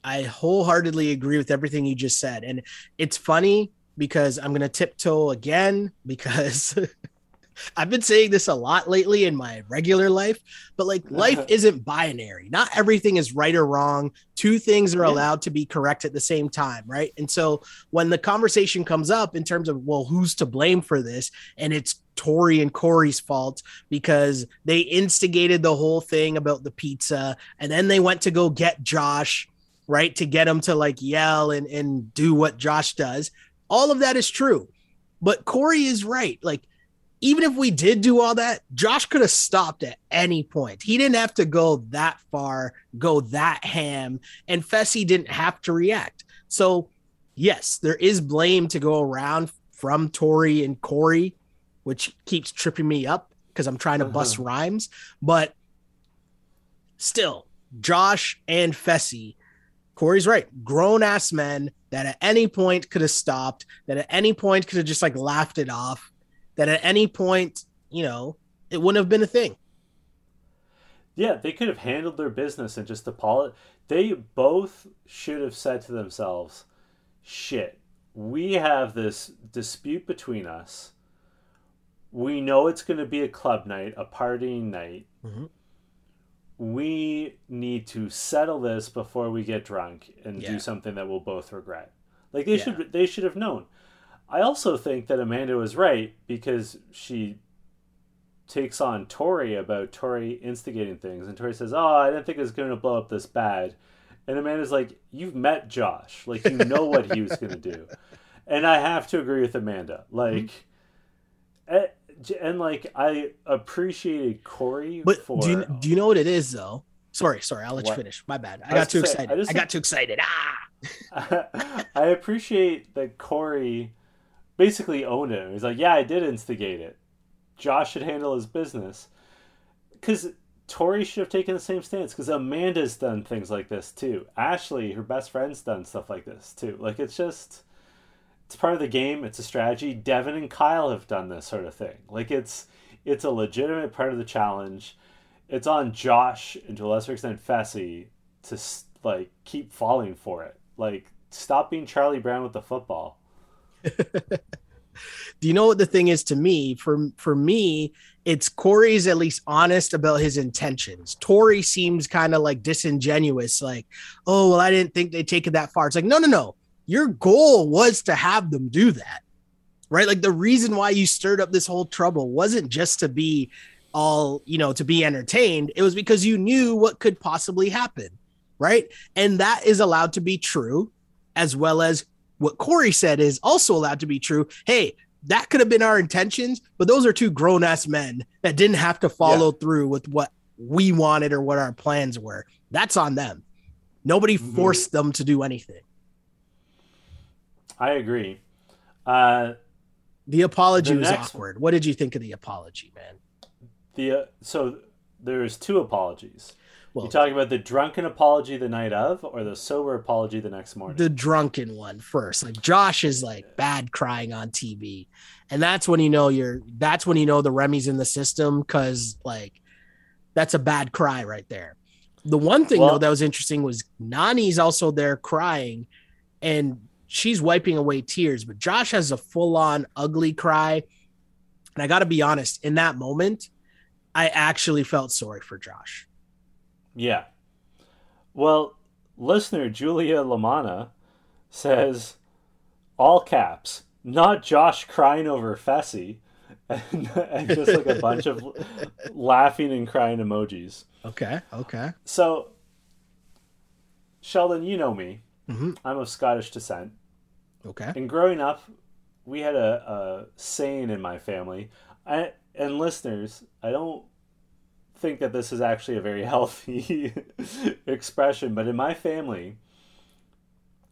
[0.04, 2.42] I wholeheartedly agree with everything you just said.
[2.42, 2.62] And
[2.98, 6.78] it's funny because I'm going to tiptoe again because
[7.76, 10.38] I've been saying this a lot lately in my regular life,
[10.76, 12.48] but like life isn't binary.
[12.50, 14.12] Not everything is right or wrong.
[14.34, 17.12] Two things are allowed to be correct at the same time, right?
[17.18, 21.02] And so when the conversation comes up in terms of, well, who's to blame for
[21.02, 21.30] this?
[21.56, 27.36] And it's Tori and Corey's fault because they instigated the whole thing about the pizza
[27.58, 29.48] and then they went to go get Josh
[29.88, 30.14] right?
[30.16, 33.30] To get him to like yell and, and do what Josh does.
[33.72, 34.68] All of that is true.
[35.22, 36.38] But Corey is right.
[36.42, 36.60] Like,
[37.22, 40.82] even if we did do all that, Josh could have stopped at any point.
[40.82, 45.72] He didn't have to go that far, go that ham, and Fessy didn't have to
[45.72, 46.24] react.
[46.48, 46.90] So,
[47.34, 51.34] yes, there is blame to go around from Tori and Corey,
[51.84, 54.14] which keeps tripping me up because I'm trying to uh-huh.
[54.14, 54.90] bust rhymes.
[55.22, 55.54] But
[56.98, 57.46] still,
[57.80, 59.36] Josh and Fessy
[59.94, 60.46] Corey's right.
[60.64, 64.78] Grown ass men that at any point could have stopped, that at any point could
[64.78, 66.12] have just like laughed it off,
[66.56, 68.36] that at any point you know,
[68.70, 69.54] it wouldn't have been a thing.
[71.14, 73.56] Yeah, they could have handled their business and just apologized.
[73.88, 76.64] They both should have said to themselves,
[77.22, 77.78] shit,
[78.14, 80.92] we have this dispute between us.
[82.10, 85.06] We know it's going to be a club night, a partying night.
[85.24, 85.46] Mm-hmm.
[86.62, 90.52] We need to settle this before we get drunk and Yeah.
[90.52, 91.90] do something that we'll both regret.
[92.32, 92.62] Like they Yeah.
[92.64, 93.66] should they should have known.
[94.28, 97.38] I also think that Amanda was right because she
[98.46, 102.42] takes on Tori about Tori instigating things, and Tori says, "Oh, I didn't think it
[102.42, 103.74] was going to blow up this bad,"
[104.28, 107.88] and Amanda's like, "You've met Josh, like you know what he was going to do,"
[108.46, 110.50] and I have to agree with Amanda, like,
[111.66, 111.90] eh, j-
[112.30, 116.52] and like I appreciated Corey But for do you, do you know what it is
[116.52, 116.84] though?
[117.12, 117.90] Sorry, sorry, I'll let What?
[117.92, 118.24] you finish.
[118.26, 118.62] My bad.
[118.64, 119.38] I, I got too say, excited.
[119.38, 120.18] I I, got too excited.
[120.22, 121.48] Ah,
[121.94, 123.92] I appreciate that Corey
[124.56, 125.52] basically owned it.
[125.52, 126.96] He's like, yeah, I did instigate it.
[127.56, 129.08] Josh should handle his business.
[129.92, 130.30] Because
[130.68, 132.12] Tori should have taken the same stance.
[132.12, 134.26] Because Amanda's done things like this too.
[134.36, 136.76] Ashley, her best friend's done stuff like this too.
[136.80, 137.62] Like, it's just,
[138.52, 139.24] it's part of the game.
[139.24, 139.94] It's a strategy.
[139.94, 141.96] Devin and Kyle have done this sort of thing.
[142.10, 142.66] Like, it's,
[143.04, 144.98] it's a legitimate part of the challenge.
[145.48, 148.08] It's on Josh and to a lesser extent Fessy
[148.44, 148.58] to
[149.02, 150.58] like keep falling for it.
[150.76, 153.18] Like stop being Charlie Brown with the football.
[153.82, 153.92] do
[155.40, 156.74] you know what the thing is to me?
[156.74, 157.92] For for me,
[158.24, 161.16] it's Corey's at least honest about his intentions.
[161.20, 163.86] Tori seems kind of like disingenuous, like,
[164.26, 165.86] oh well, I didn't think they'd take it that far.
[165.86, 166.54] It's like, no, no, no.
[166.86, 169.22] Your goal was to have them do that,
[169.88, 170.06] right?
[170.06, 173.50] Like the reason why you stirred up this whole trouble wasn't just to be
[173.94, 175.72] all, you know, to be entertained.
[175.76, 178.08] It was because you knew what could possibly happen,
[178.58, 178.88] right?
[179.16, 180.90] And that is allowed to be true,
[181.36, 182.04] as well as
[182.38, 184.48] what Corey said is also allowed to be true.
[184.66, 188.56] Hey, that could have been our intentions, but those are two grown ass men that
[188.56, 192.44] didn't have to follow through with what we wanted or what our plans were.
[192.72, 193.44] That's on them.
[194.04, 194.56] Nobody Mhm.
[194.56, 195.82] forced them to do anything.
[197.78, 198.40] I agree.
[199.06, 199.54] Uh,
[200.28, 201.60] The apology The was next- awkward.
[201.60, 203.16] What did you think of the apology, man?
[203.94, 204.78] the uh, so
[205.22, 206.54] there's two apologies.
[206.94, 210.48] Well, you talking about the drunken apology the night of, or the sober apology the
[210.50, 210.96] next morning?
[210.96, 212.42] the drunken one first.
[212.42, 215.08] Like Josh is like bad crying on TV.
[215.50, 218.60] And that's when you know you're that's when you know the Remy's in the system
[218.60, 219.54] because like
[220.34, 221.76] that's a bad cry right there.
[222.24, 225.86] The one thing Well- though that was interesting was Nany's also there crying
[226.40, 226.80] and
[227.12, 230.82] she's wiping away tears, but Josh has a full-on ugly cry.
[231.74, 233.50] And I gotta be honest, in that moment,
[234.14, 236.08] I actually felt sorry for Josh.
[236.94, 237.24] Yeah.
[238.32, 238.78] Well,
[239.18, 240.88] listener Julia Lamana
[241.50, 242.16] says,
[242.96, 246.16] all caps, not Josh crying over Fessy,
[246.70, 248.42] and, and just like a bunch of
[249.12, 250.84] laughing and crying emojis.
[251.04, 251.90] Okay, okay.
[252.06, 252.52] So,
[254.22, 255.20] Sheldon, you know me.
[255.50, 255.76] Mhm.
[255.84, 256.92] I'm of Scottish descent.
[257.66, 257.92] Okay.
[257.94, 258.62] And growing up,
[259.24, 261.70] we had a, a saying in my family.
[262.06, 264.04] I, and listeners, I don't
[264.96, 267.12] think that this is actually a very healthy
[267.86, 269.58] expression, but in my family,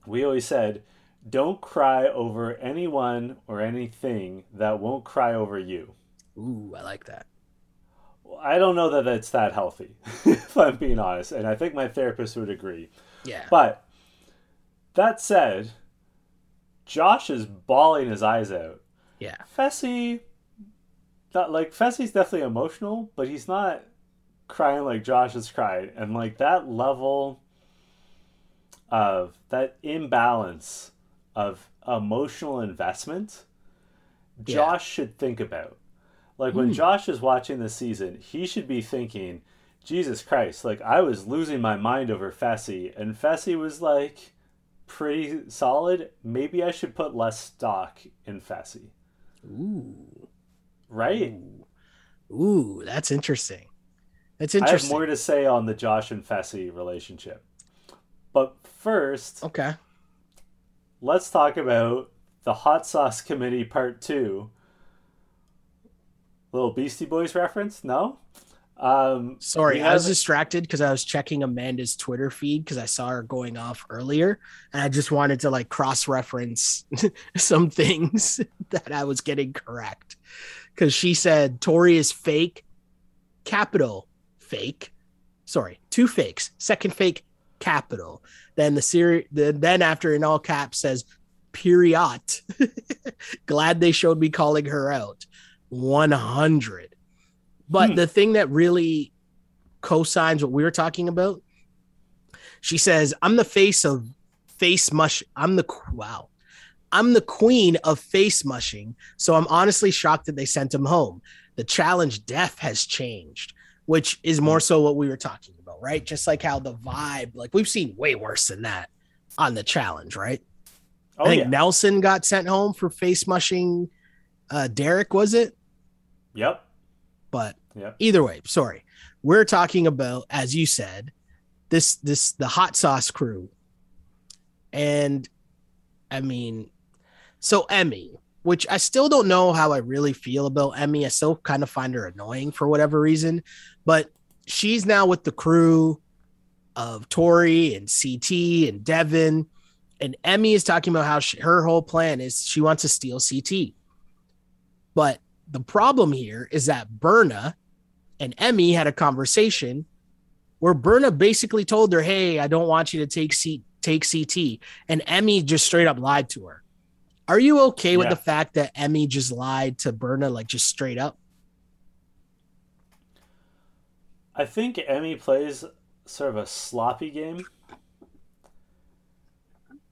[0.07, 0.83] we always said,
[1.29, 5.95] don't cry over anyone or anything that won't cry over you.
[6.39, 7.27] Ooh, I like that.
[8.41, 11.89] I don't know that it's that healthy, if I'm being honest, and I think my
[11.89, 12.91] therapist would agree.
[13.25, 13.45] Yeah.
[13.51, 13.85] But
[14.95, 15.73] that said,
[16.91, 18.81] Josh is bawling his eyes out.
[19.21, 19.37] Yeah.
[19.57, 20.21] Fessy,
[21.33, 23.85] not like Fessy's definitely emotional, but he's not
[24.49, 27.41] crying like Josh is crying, and like that level
[28.91, 30.91] of that imbalance
[31.37, 33.45] of emotional investment,
[34.45, 34.57] Yeah.
[34.57, 35.77] Josh should think about.
[36.39, 36.73] Like when Hmm.
[36.73, 39.43] Josh is watching this season, he should be thinking,
[39.85, 44.33] Jesus Christ, like I was losing my mind over Fessy, and Fessy was like
[44.91, 46.11] pretty solid.
[46.25, 48.91] Maybe I should put less stock in Fessy.
[49.47, 50.29] Ooh.
[50.89, 51.33] Right?
[51.33, 51.67] Ooh.
[52.33, 53.67] Ooh, that's interesting.
[54.39, 54.89] That's interesting.
[54.89, 57.45] I have more to say on the Josh and Fessy relationship.
[58.33, 59.75] But first, okay.
[61.01, 62.11] let's talk about
[62.43, 64.51] the Hot Sauce Committee Part 2.
[66.53, 67.85] Little Beastie Boys reference?
[67.85, 68.19] No?
[68.81, 73.09] Um, Sorry, I was distracted because I was checking Amanda's Twitter feed because I saw
[73.09, 74.41] her going off earlier,
[74.73, 76.87] and I just wanted to like cross reference
[77.37, 78.41] some things
[78.71, 80.17] that I was getting correct.
[80.75, 82.65] Because she said Tori is fake,
[83.45, 84.95] capital fake.
[85.45, 86.53] Sorry, two fakes.
[86.57, 87.25] Second fake,
[87.59, 88.23] capital.
[88.55, 89.27] Then the series.
[89.31, 91.05] The, then after in all caps says
[91.53, 92.23] period.
[93.47, 95.27] Glad they showed me calling her out.
[95.69, 96.97] 100.
[97.71, 97.95] But Hmm.
[97.95, 99.13] the thing that really
[99.81, 101.41] co-signs what we were talking about,
[102.61, 104.07] she says, "I'm the face of
[104.47, 105.23] face mush.
[105.37, 106.29] I'm the wow.
[106.93, 108.97] I'm the queen of face mushing.
[109.17, 111.23] So I'm honestly shocked that they sent him home.
[111.55, 113.55] The challenge death has changed,
[113.87, 116.05] which is more so what we were talking about, right?
[116.05, 118.91] Just like how the vibe, like we've seen way worse than that
[119.39, 120.43] on the challenge, right?
[121.19, 121.49] Oh I think yeah.
[121.49, 123.89] Nelson got sent home for face mushing.
[124.51, 125.57] Uh, Derek was it?
[126.35, 126.65] Yep.
[127.31, 127.97] But Yep.
[127.99, 128.85] either way, sorry.
[129.23, 131.13] We're talking about, as you said,
[131.69, 133.49] this this the hot sauce crew.
[134.73, 135.29] And
[136.11, 136.71] I mean,
[137.39, 141.05] so Emy, which I still don't know how I really feel about Emy.
[141.05, 143.43] I still kind of find her annoying for whatever reason,
[143.85, 144.11] but
[144.47, 146.01] she's now with the crew
[146.77, 148.31] of Tori and CT
[148.69, 149.47] and Devin.
[150.01, 153.21] And Emy is talking about how she, her whole plan is she wants to steal
[153.21, 153.75] CT.
[154.95, 157.57] But the problem here is that Berna
[158.21, 159.87] and Emy had a conversation
[160.61, 164.61] where Berna basically told her, "Hey, I don't want you to take C- take CT,"
[164.89, 166.63] and Emy just straight up lied to her.
[167.27, 170.99] Are you okay with the fact that Emy just lied to Berna, like just straight
[170.99, 171.17] up?
[174.35, 175.65] I think Emy plays
[176.07, 177.45] sort of a sloppy game.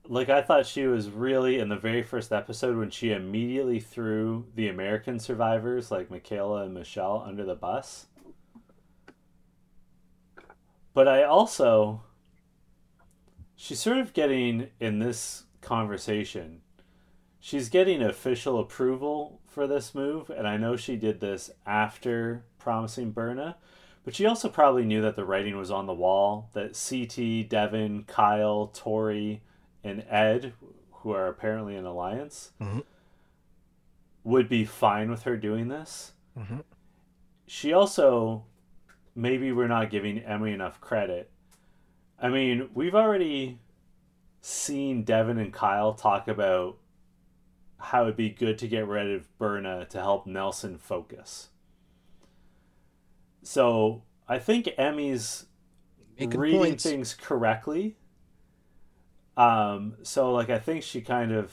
[0.09, 4.47] Like I thought she was really in the very first episode when she immediately threw
[4.55, 8.07] the American survivors like Michaela and Michele under the bus.
[10.99, 12.03] But I also
[13.55, 16.63] she's sort of getting in this conversation
[17.39, 23.13] she's getting official approval for this move and I know she did this after promising
[23.13, 23.59] Berna
[24.05, 28.03] but she also probably knew that the writing was on the wall that CT, Devin,
[28.09, 29.41] Kyle, Tori,
[29.85, 30.53] and Ed,
[30.91, 32.83] who are apparently in alliance, Mhm.
[34.25, 36.15] would be fine with her doing this.
[36.37, 36.65] Mhm.
[37.47, 38.47] She also,
[39.19, 41.29] maybe we're not giving Emy enough credit.
[42.21, 43.59] I mean, we've already
[44.41, 46.79] seen Devin and Kyle talk about
[47.79, 51.49] how it'd be good to get rid of Berna to help Nelson focus.
[53.43, 55.47] So I think Emy's
[56.19, 56.85] Making reading points.
[56.85, 57.97] things correctly.
[59.37, 61.53] Um, so like I think she kind of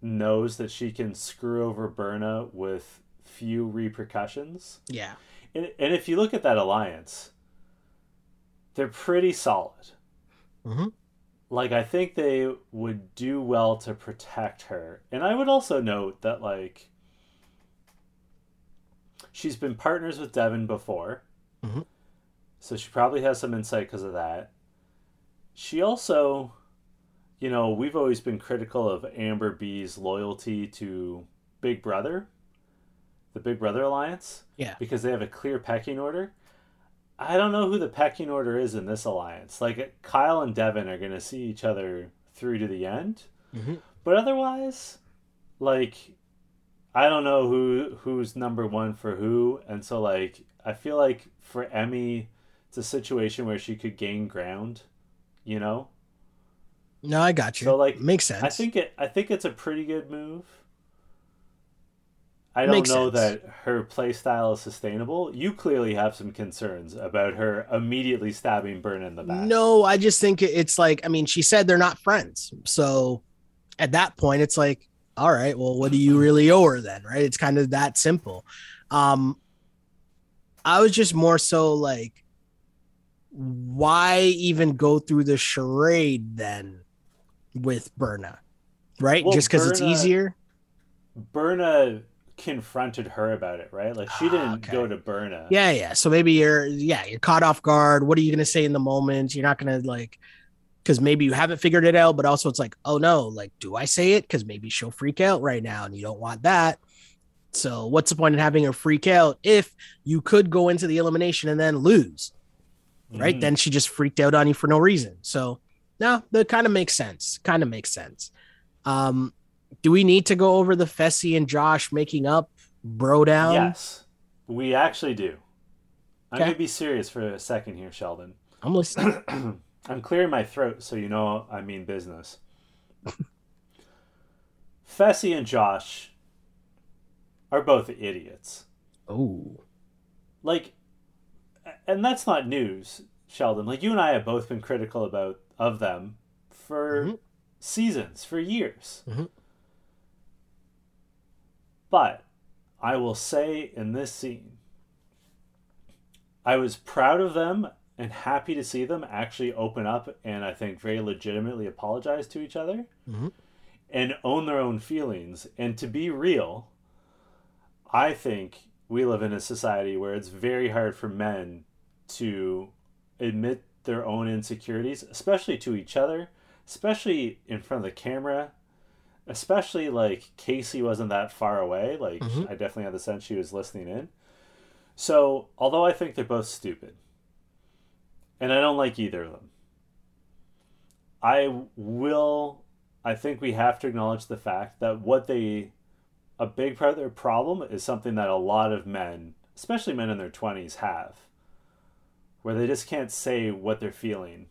[0.00, 4.80] knows that she can screw over Berna with few repercussions.
[4.88, 5.14] Yeah.
[5.54, 7.30] And, and if you look at that alliance,
[8.74, 9.90] they're pretty solid.
[10.64, 10.86] hmm
[11.50, 15.02] Like I think they would do well to protect her.
[15.12, 16.88] And I would also note that like
[19.32, 21.22] she's been partners with Devin before.
[21.62, 21.86] Mhm.
[22.60, 24.52] So she probably has some insight because of that.
[25.54, 26.54] She also
[27.40, 31.26] you know, we've always been critical of Amber B's loyalty to
[31.60, 32.28] Big Brother,
[33.34, 34.44] the Big Brother Alliance.
[34.56, 34.74] Yeah.
[34.78, 36.32] Because they have a clear pecking order.
[37.18, 39.60] I don't know who the pecking order is in this alliance.
[39.60, 43.80] Like Kyle and Devin are going to see each other through to the end, Mhm.
[44.02, 44.98] but otherwise,
[45.60, 45.94] like
[46.94, 51.28] I don't know who who's number one for who, and so like I feel like
[51.40, 52.26] for Emy,
[52.68, 54.82] it's a situation where she could gain ground,
[55.44, 55.88] you know.
[57.02, 57.64] No, I got you.
[57.64, 58.42] So, like, makes sense.
[58.44, 58.92] I think it.
[58.96, 60.44] I think it's a pretty good move.
[62.54, 63.40] I don't Makes know sense.
[63.42, 65.34] that her play style is sustainable.
[65.34, 69.40] You clearly have some concerns about her immediately stabbing Berna in the back.
[69.40, 72.52] No, I just think it's like I mean, she said they're not friends.
[72.64, 73.22] So
[73.78, 74.86] at that point, it's like,
[75.16, 77.02] all right, well, what do you really owe her then?
[77.04, 77.22] Right?
[77.22, 78.44] It's kind of that simple.
[78.90, 79.38] Um
[80.64, 82.22] I was just more so like,
[83.30, 86.80] why even go through the charade then
[87.54, 88.40] with Berna?
[89.00, 89.24] Right?
[89.24, 90.36] Well, just because it's easier.
[91.16, 92.02] Berna
[92.42, 93.94] confronted her about it, right?
[93.96, 94.72] Like she Ah, didn't okay.
[94.72, 95.46] go to Berna.
[95.50, 95.92] Yeah, yeah.
[95.94, 98.06] So maybe you're yeah, you're caught off guard.
[98.06, 99.34] What are you gonna say in the moment?
[99.34, 100.18] You're not gonna like
[100.84, 103.76] because maybe you haven't figured it out, but also it's like, oh no, like, do
[103.76, 104.22] I say it?
[104.24, 106.78] Because maybe she'll freak out right now and you don't want that.
[107.52, 109.74] So what's the point in having her freak out if
[110.04, 112.32] you could go into the elimination and then lose?
[113.14, 113.36] Right.
[113.36, 113.40] Mhm.
[113.42, 115.18] Then she just freaked out on you for no reason.
[115.22, 115.60] So
[116.00, 117.38] no, that kind of makes sense.
[117.44, 118.32] Kind of makes sense.
[118.84, 119.32] Um,
[119.80, 122.50] do we need to go over the Fessy and Josh making up
[122.84, 123.54] bro down?
[123.54, 124.04] yes,
[124.46, 125.36] we actually do.
[126.30, 126.44] I'm Okay.
[126.50, 128.34] gonna be serious for a second here, Sheldon.
[128.62, 129.22] I'm listening.
[129.88, 132.38] I'm clearing my throat so you know I mean business.
[134.88, 136.12] Fessy and Josh
[137.50, 138.64] are both idiots.
[139.08, 139.60] oh.
[140.44, 140.72] Like,
[141.86, 143.64] and that's not news, Sheldon.
[143.64, 146.16] Like you and I have both been critical about of them
[146.50, 147.18] for Mhm.
[147.60, 149.04] seasons, for years.
[149.06, 149.28] Mhm.
[151.92, 152.24] But
[152.80, 154.52] I will say in this scene,
[156.44, 157.68] I was proud of them
[157.98, 162.40] and happy to see them actually open up and I think very legitimately apologize to
[162.40, 163.28] each other mm-hmm.
[163.90, 165.46] and own their own feelings.
[165.58, 166.68] And to be real,
[167.92, 171.64] I think we live in a society where it's very hard for men
[172.08, 172.70] to
[173.20, 176.30] admit their own insecurities, especially to each other,
[176.66, 178.52] especially in front of the camera.
[179.26, 181.96] Especially like Kaycee wasn't that far away.
[181.96, 182.46] Like Mhm.
[182.50, 184.08] I definitely had the sense she was listening in.
[184.96, 186.96] So, although I think they're both stupid,
[188.40, 189.50] and I don't like either of them,
[191.22, 192.62] I will.
[193.04, 195.72] I think we have to acknowledge the fact that what they,
[196.38, 200.10] a big part of their problem is something that a lot of men, especially men
[200.10, 201.16] in their 20s, have,
[202.42, 204.46] where they just can't say what they're feeling.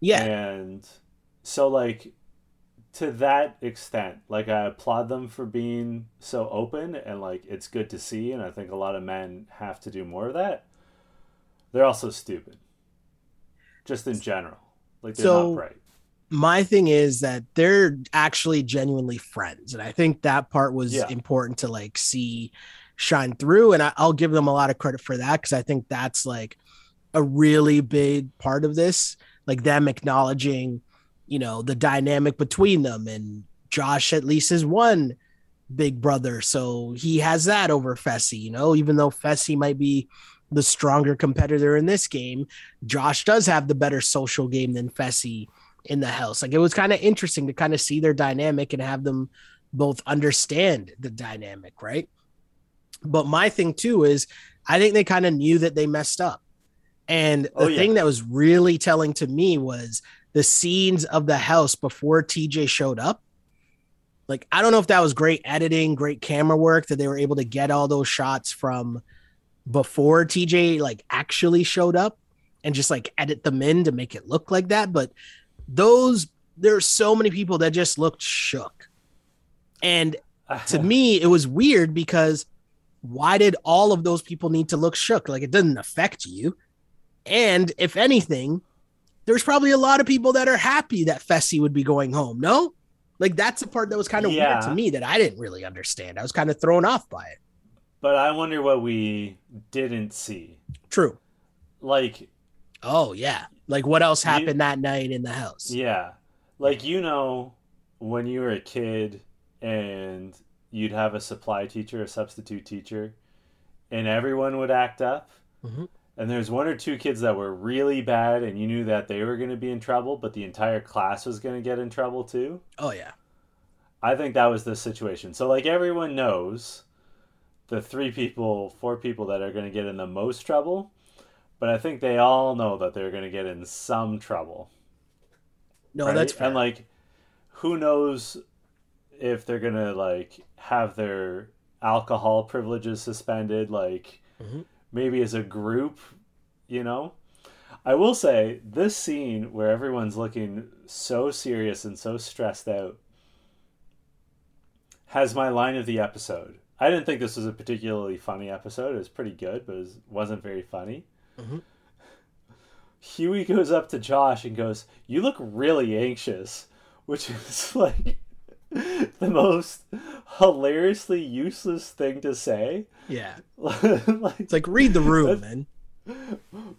[0.00, 0.22] Yeah.
[0.22, 0.86] And
[1.42, 2.12] so, like,
[2.98, 7.88] to that extent, like, I applaud them for being so open and, like, it's good
[7.90, 8.32] to see.
[8.32, 10.64] And I think a lot of men have to do more of that.
[11.72, 12.56] They're also stupid,
[13.84, 14.58] just in general.
[15.02, 15.76] Like, they're So- not bright.
[16.30, 21.08] my thing is that they're actually genuinely friends and i think that part was Yeah.
[21.08, 22.52] important to like see
[22.96, 25.62] shine through and I, i'll give them a lot of credit for that because i
[25.62, 26.58] think that's like
[27.14, 30.82] a really big part of this like them acknowledging
[31.28, 35.14] you know the dynamic between them and josh at least is one
[35.74, 40.08] big brother so he has that over fessy you know even though fessy might be
[40.50, 42.46] the stronger competitor in this game
[42.86, 45.46] josh does have the better social game than fessy
[45.84, 46.42] in the house.
[46.42, 49.30] Like it was kind of interesting to kind of see their dynamic and have them
[49.72, 52.08] both understand the dynamic, right?
[53.02, 54.26] But my thing too is
[54.66, 56.42] I think they kind of knew that they messed up.
[57.06, 57.78] And the Oh, yeah.
[57.78, 60.02] thing that was really telling to me was
[60.32, 63.22] the scenes of the house before TJ showed up.
[64.28, 67.18] Like I don't know if that was great editing, great camera work that they were
[67.18, 69.02] able to get all those shots from
[69.70, 72.18] before TJ like actually showed up
[72.64, 75.12] and just like edit them in to make it look like that, but
[75.66, 78.88] those there's so many people that just looked shook.
[79.82, 80.16] And
[80.66, 82.46] to me, it was weird because
[83.00, 85.28] why did all of those people need to look shook?
[85.28, 86.56] Like it doesn't affect you.
[87.24, 88.62] And if anything,
[89.28, 92.40] there's probably a lot of people that are happy that Fessy would be going home.
[92.40, 92.72] No?
[93.18, 95.64] Like that's the part that was kind of weird to me that I didn't really
[95.66, 96.18] understand.
[96.18, 97.38] I was kind of thrown off by it.
[98.00, 99.36] But I wonder what we
[99.70, 100.58] didn't see.
[100.88, 101.18] True.
[101.82, 102.28] Like,
[102.82, 103.46] Oh yeah.
[103.66, 105.70] Like what else You- happened that night in the house?
[105.70, 106.12] yeah.
[106.58, 107.52] Like, you know,
[107.98, 109.20] when you were a kid
[109.60, 110.34] and
[110.70, 113.12] you'd have a supply teacher, a substitute teacher,
[113.90, 115.30] and everyone would act up.
[115.64, 115.88] Mhm.
[116.18, 119.22] And there's one or two kids that were really bad, and you knew that they
[119.22, 121.88] were going to be in trouble, but the entire class was going to get in
[121.90, 122.60] trouble too.
[122.78, 123.12] Oh yeah.
[124.02, 125.32] I think that was the situation.
[125.32, 126.82] So like everyone knows
[127.68, 130.90] the three people, four people that are going to get in the most trouble,
[131.60, 134.70] but I think they all know that they're going to get in some trouble.
[135.94, 136.14] No, right?
[136.14, 136.48] that's fair.
[136.48, 136.86] and like
[137.48, 138.36] who knows
[139.20, 141.50] if they're going to like have their
[141.80, 144.64] alcohol privileges suspended like Mhm.
[144.92, 145.98] Maybe as a group,
[146.66, 147.12] you know?
[147.84, 152.98] I will say this scene where everyone's looking so serious and so stressed out
[155.06, 156.58] has my line of the episode.
[156.80, 158.94] I didn't think this was a particularly funny episode.
[158.94, 161.04] It was pretty good, but it was, wasn't very funny.
[161.38, 161.62] Mhm.
[163.00, 166.68] Hughie goes up to Josh and goes, "You look really anxious,"
[167.06, 168.18] which is like
[169.18, 169.82] the most
[170.38, 172.86] hilariously useless thing to say.
[173.08, 173.36] yeah.
[173.56, 175.66] like, It's like read the room, man.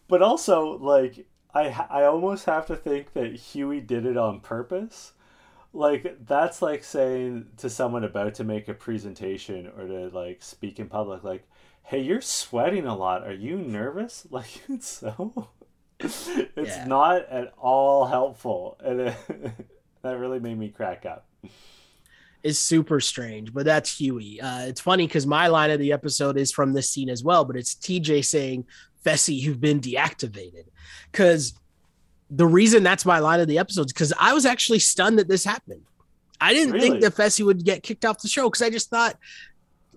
[0.07, 5.13] but also like I I almost have to think that Hughie did it on purpose.
[5.73, 10.79] Like that's like saying to someone about to make a presentation or to like speak
[10.79, 11.47] in public like,
[11.83, 13.23] "Hey, you're sweating a lot.
[13.27, 15.49] Are you nervous?" Like it's so
[15.99, 16.85] it's Yeah.
[16.87, 18.77] not at all helpful.
[18.83, 19.15] And it,
[20.01, 21.25] that really made me crack up.
[22.41, 24.39] Is super strange, but that's Hughie.
[24.39, 27.43] Uh, it's funny because my line of the episode is from this scene as well,
[27.43, 28.65] but it's TJ saying,
[29.05, 30.63] Fessy, you've been deactivated.
[31.11, 31.53] Because
[32.29, 35.27] the reason that's my line of the episode is because I was actually stunned that
[35.27, 35.81] this happened.
[36.39, 36.89] I didn't Really?
[36.89, 39.17] think that Fessy would get kicked off the show because I just thought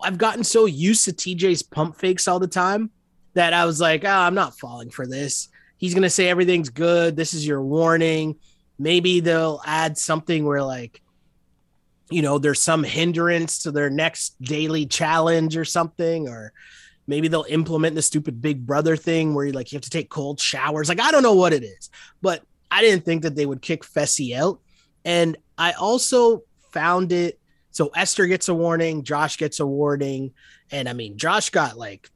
[0.03, 2.91] I've gotten so used to TJ's pump fakes all the time
[3.35, 5.49] that I was like, oh, I'm not falling for this.
[5.77, 7.15] He's going to say everything's good.
[7.15, 8.37] This is your warning.
[8.81, 11.01] Maybe they'll add something where, like,
[12.11, 16.53] you know, there's some hindrance to their next daily challenge or something, or
[17.07, 20.11] maybe they'll implement the stupid big brother thing where you like you have to take
[20.11, 20.89] cold showers.
[20.89, 21.91] Like, I don't know what it is,
[22.21, 24.61] but I didn't think that they would kick Fessy out.
[25.05, 26.43] And I also
[26.73, 27.39] found it
[27.71, 30.33] So Esther gets a warning, Josh gets a warning,
[30.71, 32.11] and I mean, Josh got like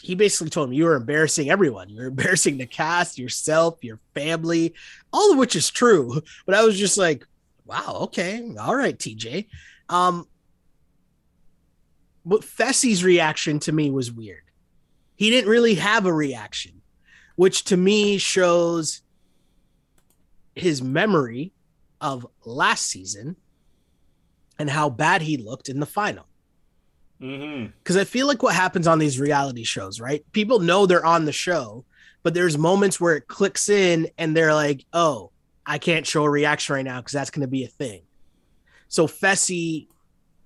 [0.00, 1.88] he basically told him you were embarrassing everyone.
[1.88, 4.74] You're embarrassing the cast, yourself, your family,
[5.12, 6.20] all of which is true.
[6.46, 7.26] But I was just like,
[7.68, 9.46] wow, okay, all right, TJ.
[9.88, 10.26] Um,
[12.24, 14.42] but Fessy's reaction to me was weird.
[15.14, 16.80] He didn't really have a reaction,
[17.36, 19.02] which to me shows
[20.54, 21.52] his memory
[22.00, 23.36] of last season
[24.58, 26.24] and how bad he looked in the final.
[27.18, 27.98] Because Mm-hmm.
[27.98, 30.24] I feel like what happens on these reality shows, right?
[30.32, 31.84] People know they're on the show,
[32.22, 35.32] but there's moments where it clicks in and they're like, oh,
[35.68, 38.00] I can't show a reaction right now because that's going to be a thing.
[38.88, 39.86] So Fessy,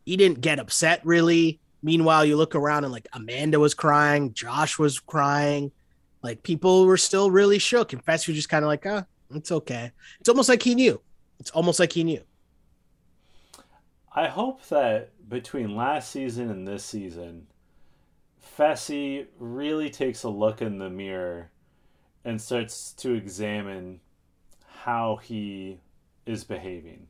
[0.04, 1.60] he didn't get upset really.
[1.80, 5.70] Meanwhile, you look around and like Amanda was crying, Josh was crying,
[6.22, 9.52] like people were still really shook, and Fessy was just kind of like, ah, it's
[9.52, 9.92] okay.
[10.18, 11.00] It's almost like he knew.
[11.38, 12.22] It's almost like he knew.
[14.14, 17.46] I hope that between last season and this season,
[18.58, 21.50] Fessy really takes a look in the mirror
[22.24, 24.00] and starts to examine
[24.84, 25.78] how he
[26.26, 27.06] is behaving.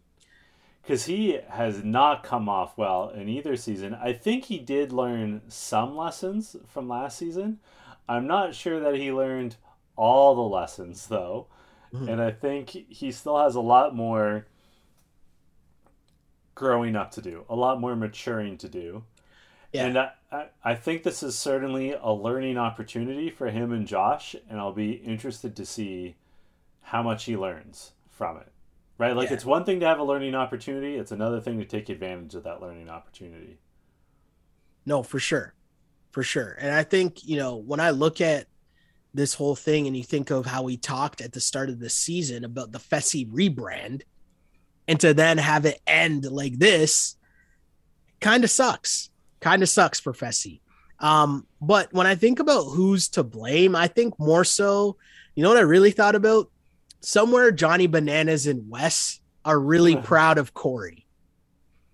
[0.82, 3.94] Because he has not come off well in either season.
[3.94, 7.60] I think he did learn some lessons from last season.
[8.08, 9.56] I'm not sure that he learned
[9.96, 11.46] all the lessons, though.
[11.94, 12.08] Mhm.
[12.08, 14.46] And I think he still has a lot more
[16.54, 19.04] growing up to do, a lot more maturing to do.
[19.72, 19.86] Yeah.
[19.86, 24.36] And I, I, I think this is certainly a learning opportunity for him and Josh,
[24.50, 26.16] and I'll be interested to see
[26.92, 28.52] how much he learns from it.
[28.98, 29.16] Right?
[29.16, 29.36] Like, Yeah.
[29.36, 32.44] it's one thing to have a learning opportunity, it's another thing to take advantage of
[32.44, 33.56] that learning opportunity.
[34.84, 35.54] No, for sure.
[36.10, 36.58] For sure.
[36.60, 38.46] And I think, you know, when I look at
[39.14, 41.88] this whole thing and you think of how we talked at the start of the
[41.88, 44.02] season about the Fessy rebrand
[44.86, 47.16] and to then have it end like this
[48.20, 49.08] kind of sucks.
[49.40, 50.60] Kind of sucks for Fessy.
[50.98, 54.98] Um, but when I think about who's to blame, I think more so,
[55.34, 56.50] you know what I really thought about?
[57.02, 61.04] Somewhere Johnny Bananas and Wes are really proud of Corey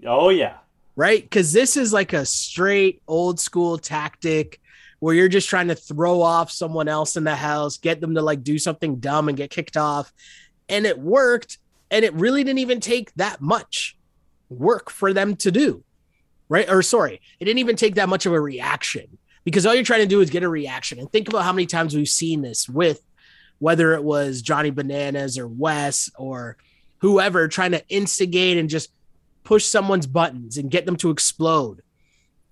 [0.07, 0.59] Oh, yeah.
[0.97, 1.23] right?
[1.23, 4.61] Because this is like a straight old school tactic
[5.01, 8.23] where you're just trying to throw off someone else in the house, get them to
[8.23, 10.13] like do something dumb and get kicked off.
[10.69, 11.59] And it worked.
[11.91, 13.97] And it really didn't even take that much
[14.51, 15.83] work for them to do,
[16.51, 16.69] right?
[16.69, 20.03] Or sorry, it didn't even take that much of a reaction because all you're trying
[20.03, 20.99] to do is get a reaction.
[20.99, 23.01] And think about how many times we've seen this with
[23.59, 26.57] whether it was Johnny Bananas or Wes or
[26.99, 28.91] whoever trying to instigate and just
[29.45, 31.83] push someone's buttons and get them to explode.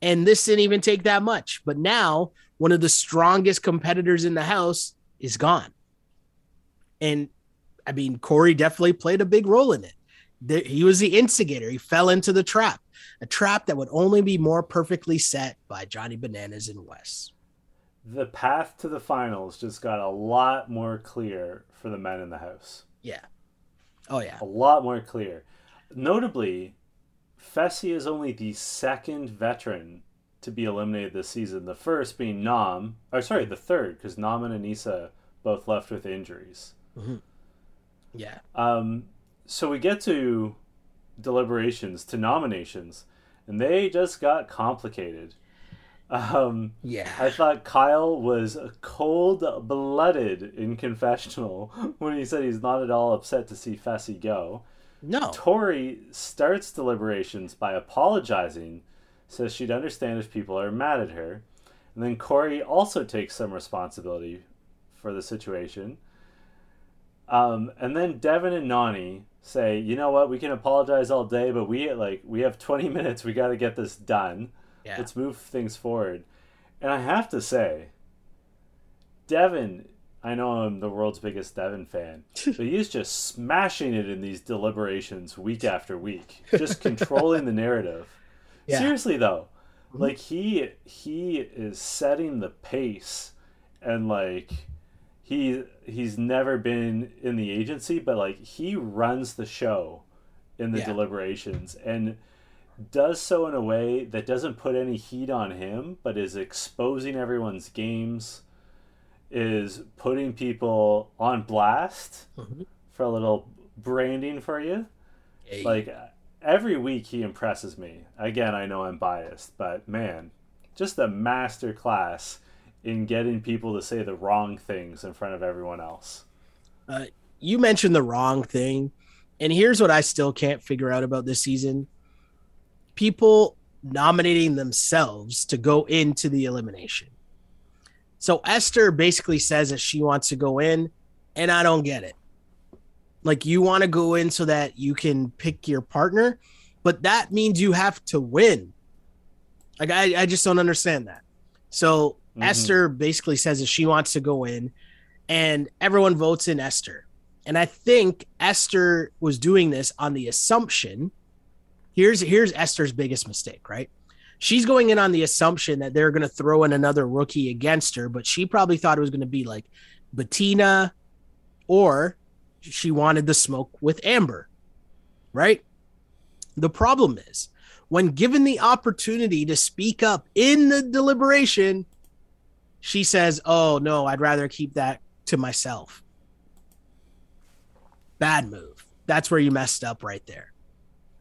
[0.02, 1.62] And this didn't even take that much.
[1.64, 5.72] But now one of the strongest competitors in the house is gone.
[7.00, 7.28] And
[7.86, 10.66] I mean, Corey definitely played a big role in it.
[10.66, 11.70] He was the instigator.
[11.70, 12.80] He fell into the trap,
[13.20, 17.30] a trap that would only be more perfectly set by Johnny Bananas and Wes.
[18.08, 22.30] The path to the finals just got a lot more clear for the men in
[22.30, 22.84] the house.
[23.02, 23.20] Yeah.
[24.08, 24.38] Oh, yeah.
[24.40, 25.44] a lot more clear.
[25.94, 26.76] Notably,
[27.40, 30.02] Fessy is only the second veteran
[30.42, 31.64] to be eliminated this season.
[31.64, 35.10] The first being Nam, or sorry, the third, because Nam and Aneesa
[35.42, 36.74] both left with injuries.
[38.14, 38.38] Yeah.
[38.54, 39.06] Um,
[39.46, 40.54] so we get to
[41.20, 43.04] deliberations, to nominations,
[43.46, 45.34] and they just got complicated.
[46.08, 47.10] Um, Yeah.
[47.18, 51.66] I thought Kyle was cold blooded in confessional
[51.98, 54.62] when he said he's not at all upset to see Fessy go.
[55.02, 55.30] No.
[55.32, 58.82] Tori starts deliberations by apologizing,
[59.28, 61.42] says she'd understand if people are mad at her.
[61.94, 64.42] And then Corey also takes some responsibility
[64.94, 65.98] for the situation.
[67.28, 71.50] Um, and then Devin and Nany say, you know what, we can apologize all day,
[71.50, 74.50] but we like we have 20 minutes, we got to get this done.
[74.86, 74.96] Yeah.
[74.98, 76.24] Let's move things forward.
[76.80, 77.86] And I have to say,
[79.26, 79.88] Devin,
[80.22, 84.40] I know I'm the world's biggest Devin fan, but he's just smashing it in these
[84.40, 88.08] deliberations week after week, just controlling the narrative.
[88.68, 88.80] Yeah.
[88.80, 89.46] Seriously though,
[89.90, 90.02] mm-hmm.
[90.02, 93.30] like he he is setting the pace
[93.80, 94.50] and like
[95.22, 100.02] he he's never been in the agency, but like he runs the show
[100.58, 100.86] in the Yeah.
[100.86, 102.16] deliberations and
[102.90, 107.16] does so in a way that doesn't put any heat on him, but is exposing
[107.16, 108.42] everyone's games,
[109.30, 112.66] is putting people on blast Mhm.
[112.92, 114.86] for a little branding for you.
[115.44, 115.62] Hey.
[115.62, 115.94] Like
[116.42, 118.04] every week he impresses me.
[118.18, 120.30] Again, I know I'm biased, but man,
[120.74, 122.40] just a master class
[122.84, 126.24] in getting people to say the wrong things in front of everyone else.
[127.40, 128.92] you mentioned the wrong thing.
[129.40, 131.86] And here's what I still can't figure out about this season.
[132.96, 137.08] People nominating themselves to go into the elimination.
[138.18, 140.90] So Esther basically says that she wants to go in,
[141.36, 142.14] and I don't get it.
[143.22, 146.38] Like you want to go in so that you can pick your partner,
[146.82, 148.72] but that means you have to win.
[149.78, 151.22] Like I, I just don't understand that.
[151.70, 152.44] So Mhm.
[152.44, 154.72] Esther basically says that she wants to go in,
[155.28, 157.06] and everyone votes in Esther.
[157.46, 161.12] And I think Esther was doing this on the assumption.
[161.96, 163.90] Here's here's Esther's biggest mistake, right?
[164.38, 167.94] She's going in on the assumption that they're going to throw in another rookie against
[167.96, 169.64] her, but she probably thought it was going to be like
[170.12, 170.92] Bettina,
[171.66, 172.18] or
[172.60, 174.48] she wanted the smoke with Amber,
[175.32, 175.64] right?
[176.58, 177.48] The problem is
[177.88, 181.86] when given the opportunity to speak up in the deliberation,
[182.80, 186.02] she says, Oh, no, I'd rather keep that to myself.
[188.18, 188.86] Bad move.
[189.06, 190.52] That's where you messed up right there.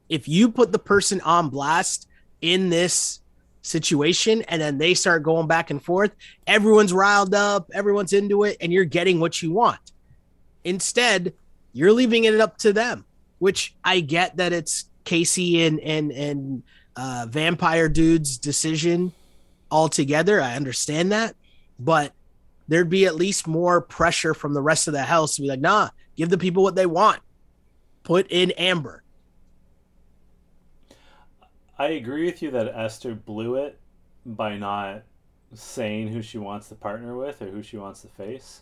[0.10, 2.08] If you put the person on blast
[2.42, 3.22] in this
[3.62, 6.12] situation and then they start going back and forth,
[6.46, 9.80] everyone's riled up, everyone's into it, and you're getting what you want.
[10.64, 11.34] Instead,
[11.74, 13.06] you're leaving it up to them,
[13.40, 16.64] which I get that it's Casey and and and
[16.96, 19.14] uh, vampire dude's decision
[19.70, 20.42] altogether.
[20.42, 21.36] I understand that,
[21.80, 22.14] but
[22.68, 25.60] there'd be at least more pressure from the rest of the house to be like,
[25.60, 27.22] nah, give the people what they want.
[28.04, 29.04] Put in Amber.
[31.78, 33.80] I agree with you that Esther blew it
[34.26, 35.04] by not
[35.54, 38.62] saying who she wants to partner with or who she wants to face.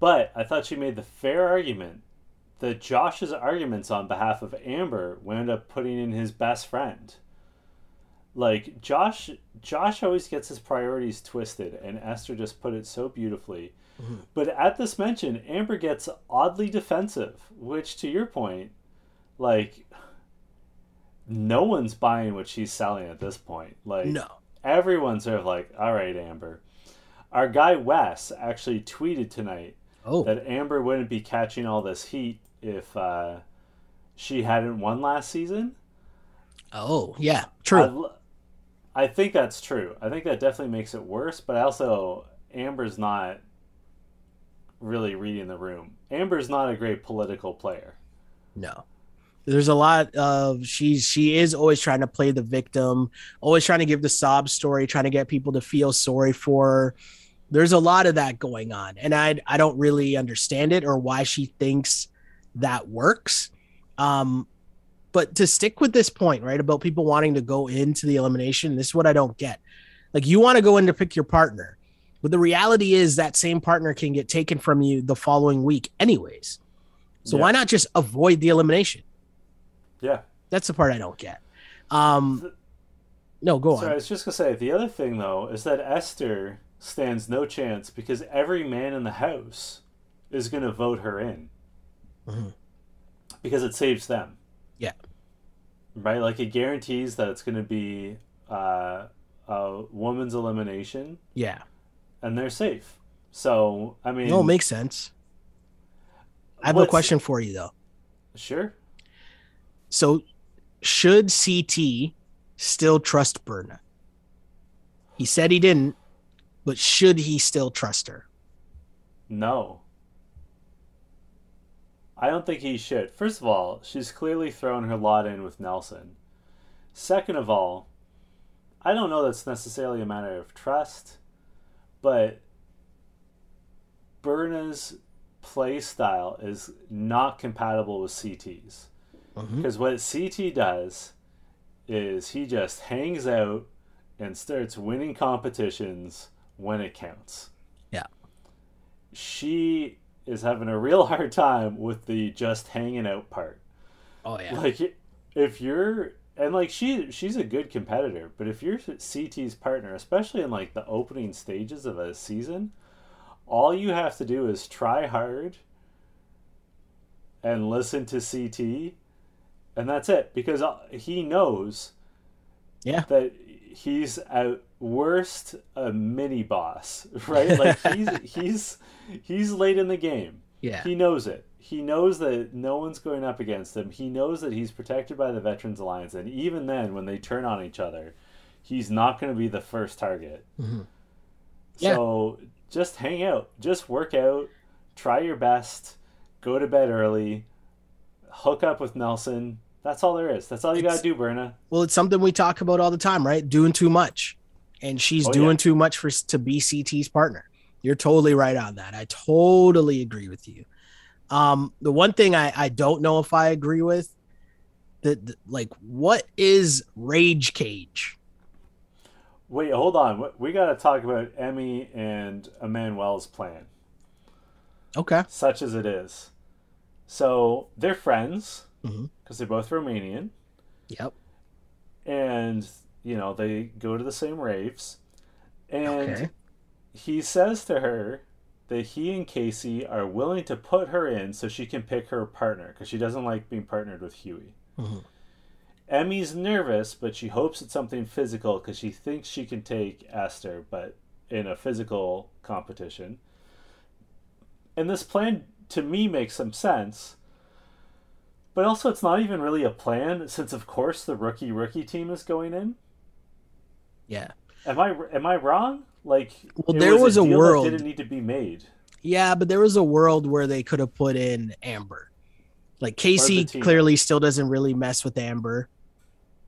[0.00, 2.02] But I thought she made the fair argument
[2.60, 7.14] that Josh's arguments on behalf of Amber wound up putting in his best friend.
[8.34, 9.30] Like Josh
[9.60, 13.72] Josh always gets his priorities twisted and Esther just put it so beautifully.
[14.00, 14.20] Mhm.
[14.34, 18.70] But at this mention, Amber gets oddly defensive, which to your point,
[19.38, 19.86] like
[21.28, 23.76] no one's buying what she's selling at this point.
[23.84, 24.26] Like No.
[24.64, 26.60] everyone's sort of like, all right, Amber.
[27.32, 32.40] Our guy Wes actually tweeted tonight Oh, that Amber wouldn't be catching all this heat
[32.62, 33.36] if uh,
[34.16, 35.76] she hadn't won last season.
[36.72, 38.08] oh, yeah, true.
[38.94, 39.94] I think that's true.
[40.00, 42.24] I think that definitely makes it worse, but also
[42.54, 43.40] Amber's not
[44.80, 45.92] really reading the room.
[46.10, 47.94] Amber's not a great political player.
[48.56, 48.84] No.
[49.48, 53.78] There's a lot of she's she is always trying to play the victim, always trying
[53.78, 56.94] to give the sob story, trying to get people to feel sorry for her.
[57.50, 60.98] There's a lot of that going on, and I I don't really understand it or
[60.98, 62.08] why she thinks
[62.56, 63.50] that works.
[63.96, 64.46] Um,
[65.12, 68.76] but to stick with this point, right, about people wanting to go into the elimination,
[68.76, 69.60] this is what I don't get.
[70.12, 71.78] Like you want to go in to pick your partner,
[72.20, 75.90] but the reality is that same partner can get taken from you the following week,
[75.98, 76.58] anyways.
[77.24, 77.42] So Yeah.
[77.42, 79.02] why not just avoid the elimination?
[80.00, 80.20] Yeah.
[80.50, 81.40] That's the part I don't get.
[81.90, 82.52] Um, Th-
[83.42, 83.80] no, go on.
[83.82, 87.44] So I was just gonna say the other thing though is that Esther stands no
[87.46, 89.80] chance because every man in the house
[90.30, 91.48] is gonna vote her in
[92.26, 92.52] Mhm.
[93.42, 94.36] because it saves them.
[94.78, 94.92] Yeah.
[95.94, 98.18] Right, like it guarantees that it's gonna be
[98.50, 99.06] uh,
[99.48, 101.62] a woman's elimination, Yeah,
[102.22, 102.98] and they're safe.
[103.30, 105.10] So I mean, no, it makes sense.
[106.62, 107.72] I have a question for you though.
[108.34, 108.74] Sure.
[109.90, 110.22] So,
[110.82, 112.12] should CT
[112.56, 113.80] still trust Berna?
[115.16, 115.96] He said he didn't,
[116.64, 118.28] but should he still trust her?
[119.28, 119.80] No.
[122.16, 123.10] I don't think he should.
[123.10, 126.16] First of all, she's clearly thrown her lot in with Nelson.
[126.92, 127.88] Second of all,
[128.82, 131.18] I don't know that's necessarily a matter of trust,
[132.02, 132.40] but
[134.22, 134.96] Berna's
[135.42, 138.88] play style is not compatible with CT's.
[139.38, 139.56] Mhm.
[139.56, 141.12] Because what CT does
[141.86, 143.66] is he just hangs out
[144.18, 147.50] and starts winning competitions when it counts.
[147.90, 148.06] Yeah.
[149.12, 153.60] She is having a real hard time with the just hanging out part.
[154.24, 154.96] Oh yeah, Like
[155.34, 160.42] if you're and like she she's a good competitor, but if you're CT's partner, especially
[160.42, 162.72] in like the opening stages of a season,
[163.46, 165.56] all you have to do is try hard
[167.42, 168.94] and listen to CT
[169.78, 171.92] and that's it because uh, he knows
[172.84, 173.32] yeah, that
[173.74, 177.58] he's at worst a mini boss, right?
[177.58, 178.78] Like he's he's
[179.22, 180.42] he's late in the game.
[180.60, 181.44] yeah, He knows it.
[181.58, 183.90] He knows that no one's going up against him.
[183.90, 187.44] He knows that he's protected by the Veterans Alliance, and even then, when they turn
[187.44, 188.14] on each other,
[188.62, 190.44] he's not going to be the first target.
[190.60, 190.86] Mhm.
[191.78, 191.94] Yeah.
[191.94, 192.38] So
[192.70, 194.48] just hang out, just work out,
[194.96, 195.96] try your best,
[196.40, 197.44] go to bed early,
[198.30, 200.48] hook up with Nelson, That's all there is.
[200.48, 201.54] That's all you got to do, Berna.
[201.70, 203.46] Well, it's something we talk about all the time, right?
[203.48, 204.36] Doing too much.
[204.82, 205.56] And she's Oh, doing yeah.
[205.56, 207.44] too much for to be CT's partner.
[207.82, 208.94] You're totally right on that.
[208.94, 210.64] I totally agree with you.
[211.30, 214.14] Um, the one thing I, I don't know if I agree with
[215.02, 218.16] that like what is rage cage?
[219.48, 220.20] Wait, hold on.
[220.20, 223.66] We- We got to talk about Emy and Emanuel's plan,
[224.96, 225.22] Okay.
[225.28, 226.30] such as it is.
[227.06, 229.38] So they're friends because Mhm.
[229.38, 230.30] they're both Romanian,
[230.88, 231.12] Yep.
[232.06, 232.68] and
[233.02, 234.98] you know they go to the same raves.
[235.68, 236.30] And Okay.
[236.92, 238.22] he says to her
[238.68, 242.24] that he and Kaycee are willing to put her in so she can pick her
[242.26, 244.54] partner because she doesn't like being partnered with Hughie.
[244.78, 245.04] Mhm.
[245.88, 250.64] Emy's nervous, but she hopes it's something physical because she thinks she can take Esther,
[250.70, 250.96] but
[251.30, 253.18] in a physical competition.
[254.76, 257.16] And this plan to me makes some sense.
[258.58, 262.10] But also, it's not even really a plan, since of course the rookie rookie team
[262.10, 262.74] is going in.
[264.08, 264.32] Yeah.
[264.66, 265.84] Am I am I wrong?
[266.04, 268.64] Like, Well, there was a deal that world- didn't need to be made.
[269.00, 272.10] Yeah, but there was a world where they could have put in Amber.
[272.80, 275.68] Like Kaycee clearly still doesn't really mess with Amber.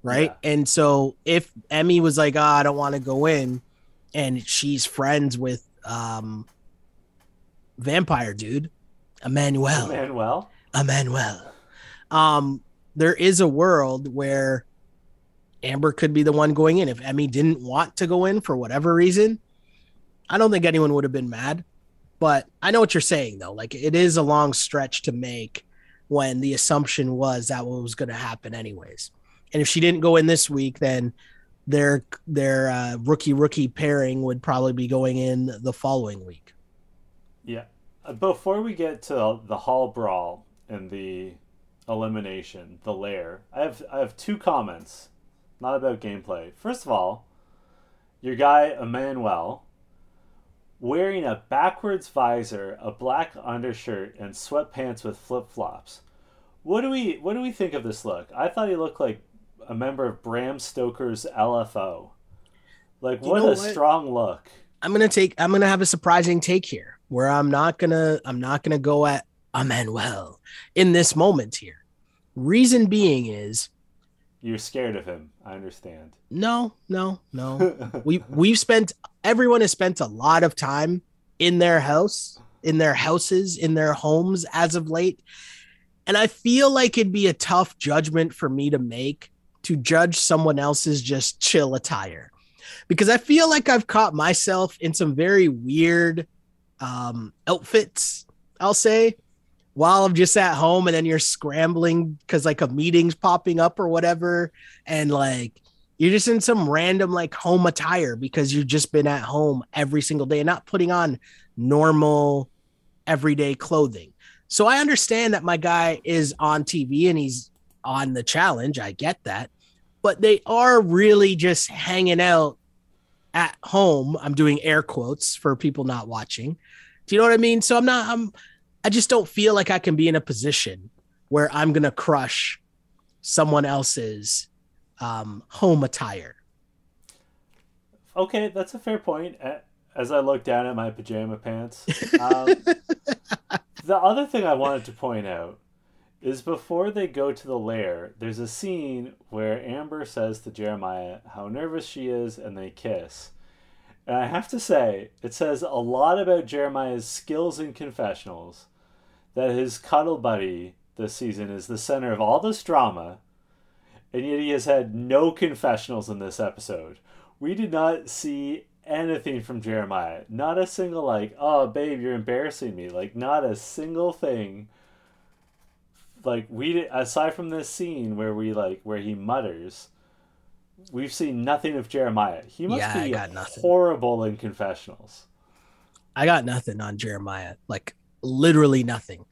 [0.02, 0.34] Right.
[0.42, 0.50] Yeah.
[0.50, 3.62] And so if Emy was like, oh, I don't want to go in,
[4.14, 6.44] and she's friends with um
[7.78, 8.68] vampire dude,
[9.24, 9.88] Emanuel.
[9.88, 10.50] Emanuel.
[10.74, 11.49] Emanuel.
[12.10, 12.62] Um,
[12.96, 14.64] there is a world where
[15.62, 16.88] Amber could be the one going in.
[16.88, 19.38] If Emy didn't want to go in for whatever reason,
[20.28, 21.64] I don't think anyone would have been mad.
[22.18, 23.52] But I know what you're saying though.
[23.52, 25.64] Like it is a long stretch to make
[26.08, 29.10] when the assumption was that what was going to happen anyways.
[29.52, 31.12] And if she didn't go in this week, then
[31.66, 36.52] their their uh, rookie rookie pairing would probably be going in the following week.
[37.44, 37.64] Yeah.
[38.04, 41.32] Uh, Before we get to the hall brawl and the
[41.90, 45.08] elimination, the lair, I have I have two comments,
[45.60, 46.52] not about gameplay.
[46.54, 47.26] First of all,
[48.20, 49.64] your guy Emanuel
[50.78, 56.00] wearing a backwards visor, a black undershirt, and sweatpants with flip flops.
[56.62, 58.28] What do we what do we think of this look?
[58.36, 59.20] I thought he looked like
[59.68, 62.10] a member of Bram Stoker's LFO.
[63.00, 63.58] Like what a what?
[63.58, 64.48] strong look.
[64.82, 68.40] I'm gonna take I'm gonna have a surprising take here where I'm not gonna I'm
[68.40, 70.40] not gonna go at Emanuel
[70.74, 71.79] in this moment here.
[72.36, 73.68] Reason being is
[74.42, 75.30] You're scared of him.
[75.44, 76.12] I understand.
[76.30, 77.92] no, no, no.
[78.04, 78.92] we we've spent
[79.24, 81.02] everyone has spent a lot of time
[81.38, 85.20] in their house, in their houses, in their homes as of late.
[86.06, 89.30] And I feel like it'd be a tough judgment for me to make
[89.62, 92.30] to judge someone else's just chill attire.
[92.88, 96.26] Because I feel like I've caught myself in some very weird
[96.80, 98.26] um outfits,
[98.58, 99.16] I'll say,
[99.80, 103.80] while I'm just at home and then you're scrambling because like a meeting's popping up
[103.80, 104.52] or whatever.
[104.84, 105.54] And like
[105.96, 110.02] you're just in some random like home attire because you've just been at home every
[110.02, 111.18] single day and not putting on
[111.56, 112.50] normal
[113.06, 114.12] everyday clothing.
[114.48, 117.50] So I understand that my guy is on TV and he's
[117.82, 118.78] on the challenge.
[118.78, 119.48] I get that.
[120.02, 122.58] But they are really just hanging out
[123.32, 124.18] at home.
[124.20, 126.58] I'm doing air quotes for people not watching.
[127.06, 127.62] Do you know what I mean?
[127.62, 128.30] So I'm not I'm
[128.82, 130.90] I just don't feel like I can be in a position
[131.28, 132.60] where I'm going to crush
[133.20, 134.48] someone else's
[135.00, 136.36] um, home attire.
[138.16, 139.36] Okay, that's a fair point.
[139.94, 141.86] As I look down at my pajama pants,
[142.20, 142.54] um,
[143.84, 145.58] the other thing I wanted to point out
[146.22, 151.18] is before they go to the lair, there's a scene where Amber says to Jeremiah
[151.34, 153.30] how nervous she is, and they kiss.
[154.06, 158.66] And I have to say, it says a lot about Jeremiah's skills in confessionals
[159.34, 163.18] that his cuddle buddy this season is the center of all this drama,
[164.12, 166.98] and yet he has had no confessionals in this episode.
[167.38, 170.22] We did not see anything from Jeremiah.
[170.28, 174.68] Not a single like, "Oh, babe, you're embarrassing me." Like not a single thing.
[176.24, 179.88] Like we did, aside from this scene where we like where he mutters,
[180.92, 182.42] we've seen nothing of Jeremiah.
[182.46, 183.14] He must Yeah, be
[183.62, 185.26] horrible in confessionals.
[186.14, 189.24] I got nothing on Jeremiah, like literally nothing.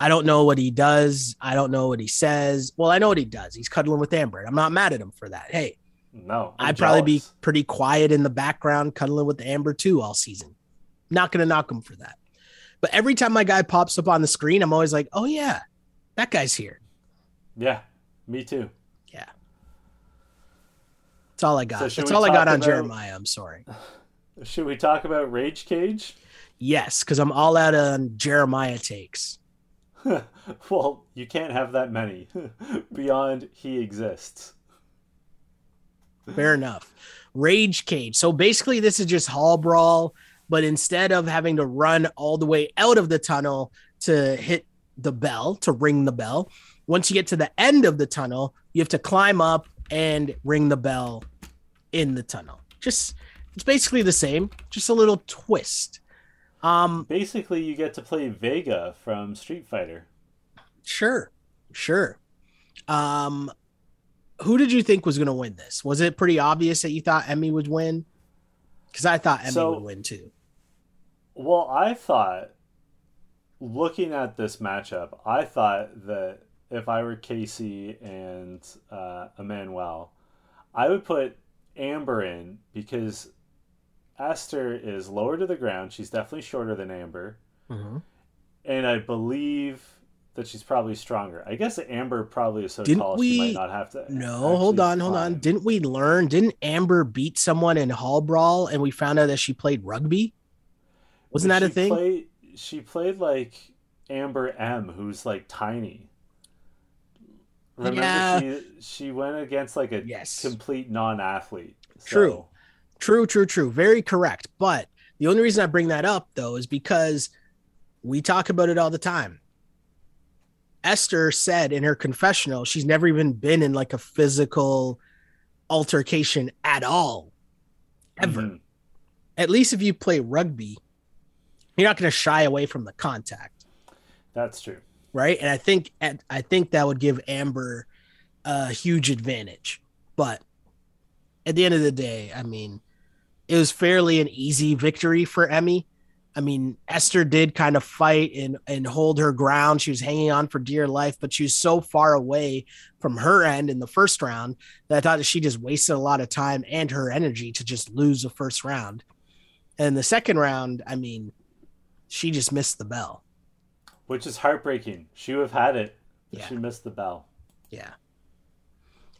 [0.00, 1.36] I don't know what he does.
[1.40, 2.72] I don't know what he says.
[2.76, 3.54] Well, I know what he does.
[3.54, 4.40] He's cuddling with Amber.
[4.40, 5.46] and I'm not mad at him for that.
[5.50, 5.76] Hey,
[6.12, 10.14] No, I'm I'd probably be pretty quiet in the background, cuddling with Amber too all
[10.14, 10.54] season.
[11.10, 12.16] Not gonna knock him for that.
[12.80, 15.60] But every time my guy pops up on the screen, I'm always like, oh yeah,
[16.16, 16.80] that guy's here.
[17.56, 17.80] Yeah,
[18.26, 18.70] me too.
[19.12, 19.26] Yeah,
[21.32, 21.92] that's all I got.
[21.92, 23.14] So That's all I got talk on about- Jeremiah.
[23.14, 23.64] I'm sorry.
[24.42, 26.16] Should we talk about Rage Cage?
[26.64, 29.40] Yes, because I'm all out on Jeremiah takes.
[30.70, 32.28] well, you can't have that many
[32.92, 34.52] beyond he exists.
[36.36, 36.94] Fair enough.
[37.34, 38.14] Rage Cage.
[38.14, 40.14] So basically, this is just Hall Brawl,
[40.48, 44.64] but instead of having to run all the way out of the tunnel to hit
[44.96, 46.48] the bell, to ring the bell,
[46.86, 50.32] once you get to the end of the tunnel, you have to climb up and
[50.44, 51.24] ring the bell
[51.90, 52.60] in the tunnel.
[52.78, 53.16] Just
[53.56, 55.98] it's basically the same, just a little twist.
[56.62, 60.06] Um basically you get to play Vega from Street Fighter.
[60.82, 61.30] Sure.
[61.72, 62.18] Sure.
[62.88, 63.50] Um
[64.42, 65.84] who did you think was going to win this?
[65.84, 68.04] Was it pretty obvious that you thought Emy would win?
[68.92, 70.32] Cuz I thought Emy so, would win too.
[71.34, 72.50] Well, I thought
[73.60, 76.40] looking at this matchup, I thought that
[76.70, 78.60] if I were Kaycee and
[78.90, 80.12] uh, Emanuel,
[80.74, 81.36] I would put
[81.76, 83.30] Amber in because
[84.22, 85.92] Esther is lower to the ground.
[85.92, 87.36] She's definitely shorter than Amber.
[87.70, 87.98] Mm-hmm.
[88.64, 89.82] And I believe
[90.34, 91.44] that she's probably stronger.
[91.46, 94.06] I guess Amber probably is so didn't tall we, she might not have to.
[94.08, 95.40] No, hold on, hold on.
[95.40, 96.28] Didn't we learn?
[96.28, 100.32] Didn't Amber beat someone in Hall Brawl and we found out that she played rugby?
[101.30, 101.90] Wasn't that a thing?
[101.90, 103.54] Played, she played like
[104.08, 106.08] Amber M, who's like tiny.
[107.76, 108.40] Remember yeah.
[108.40, 110.42] she she went against like a yes.
[110.42, 111.76] complete non-athlete.
[111.98, 112.06] So.
[112.06, 112.44] True.
[113.02, 113.70] True, true, true.
[113.70, 114.48] Very correct.
[114.58, 114.88] But
[115.18, 117.30] the only reason I bring that up though is because
[118.02, 119.40] we talk about it all the time.
[120.84, 124.98] Esther said in her confessional she's never even been in like a physical
[125.68, 127.32] altercation at all.
[128.20, 128.42] Ever.
[128.42, 128.56] Mm-hmm.
[129.36, 130.76] At least if you play rugby,
[131.76, 133.64] you're not going to shy away from the contact.
[134.34, 134.78] That's true
[135.12, 135.38] right?
[135.40, 137.86] And I think I think that would give Amber
[138.44, 139.82] a huge advantage.
[140.16, 140.42] But
[141.46, 142.80] at the end of the day, I mean,
[143.52, 145.84] it was fairly an easy victory for Emy.
[146.34, 149.82] I mean, Esther did kind of fight and and hold her ground.
[149.82, 152.64] She was hanging on for dear life, but she was so far away
[153.00, 154.56] from her end in the first round
[154.88, 157.64] that I thought that she just wasted a lot of time and her energy to
[157.64, 159.04] just lose the first round.
[159.78, 161.32] And the second round, I mean,
[162.08, 163.22] she just missed the bell
[164.12, 165.06] which is heartbreaking.
[165.14, 165.96] She would have had it.
[166.30, 166.46] Yeah.
[166.46, 167.28] She missed the bell.
[167.70, 167.92] Yeah.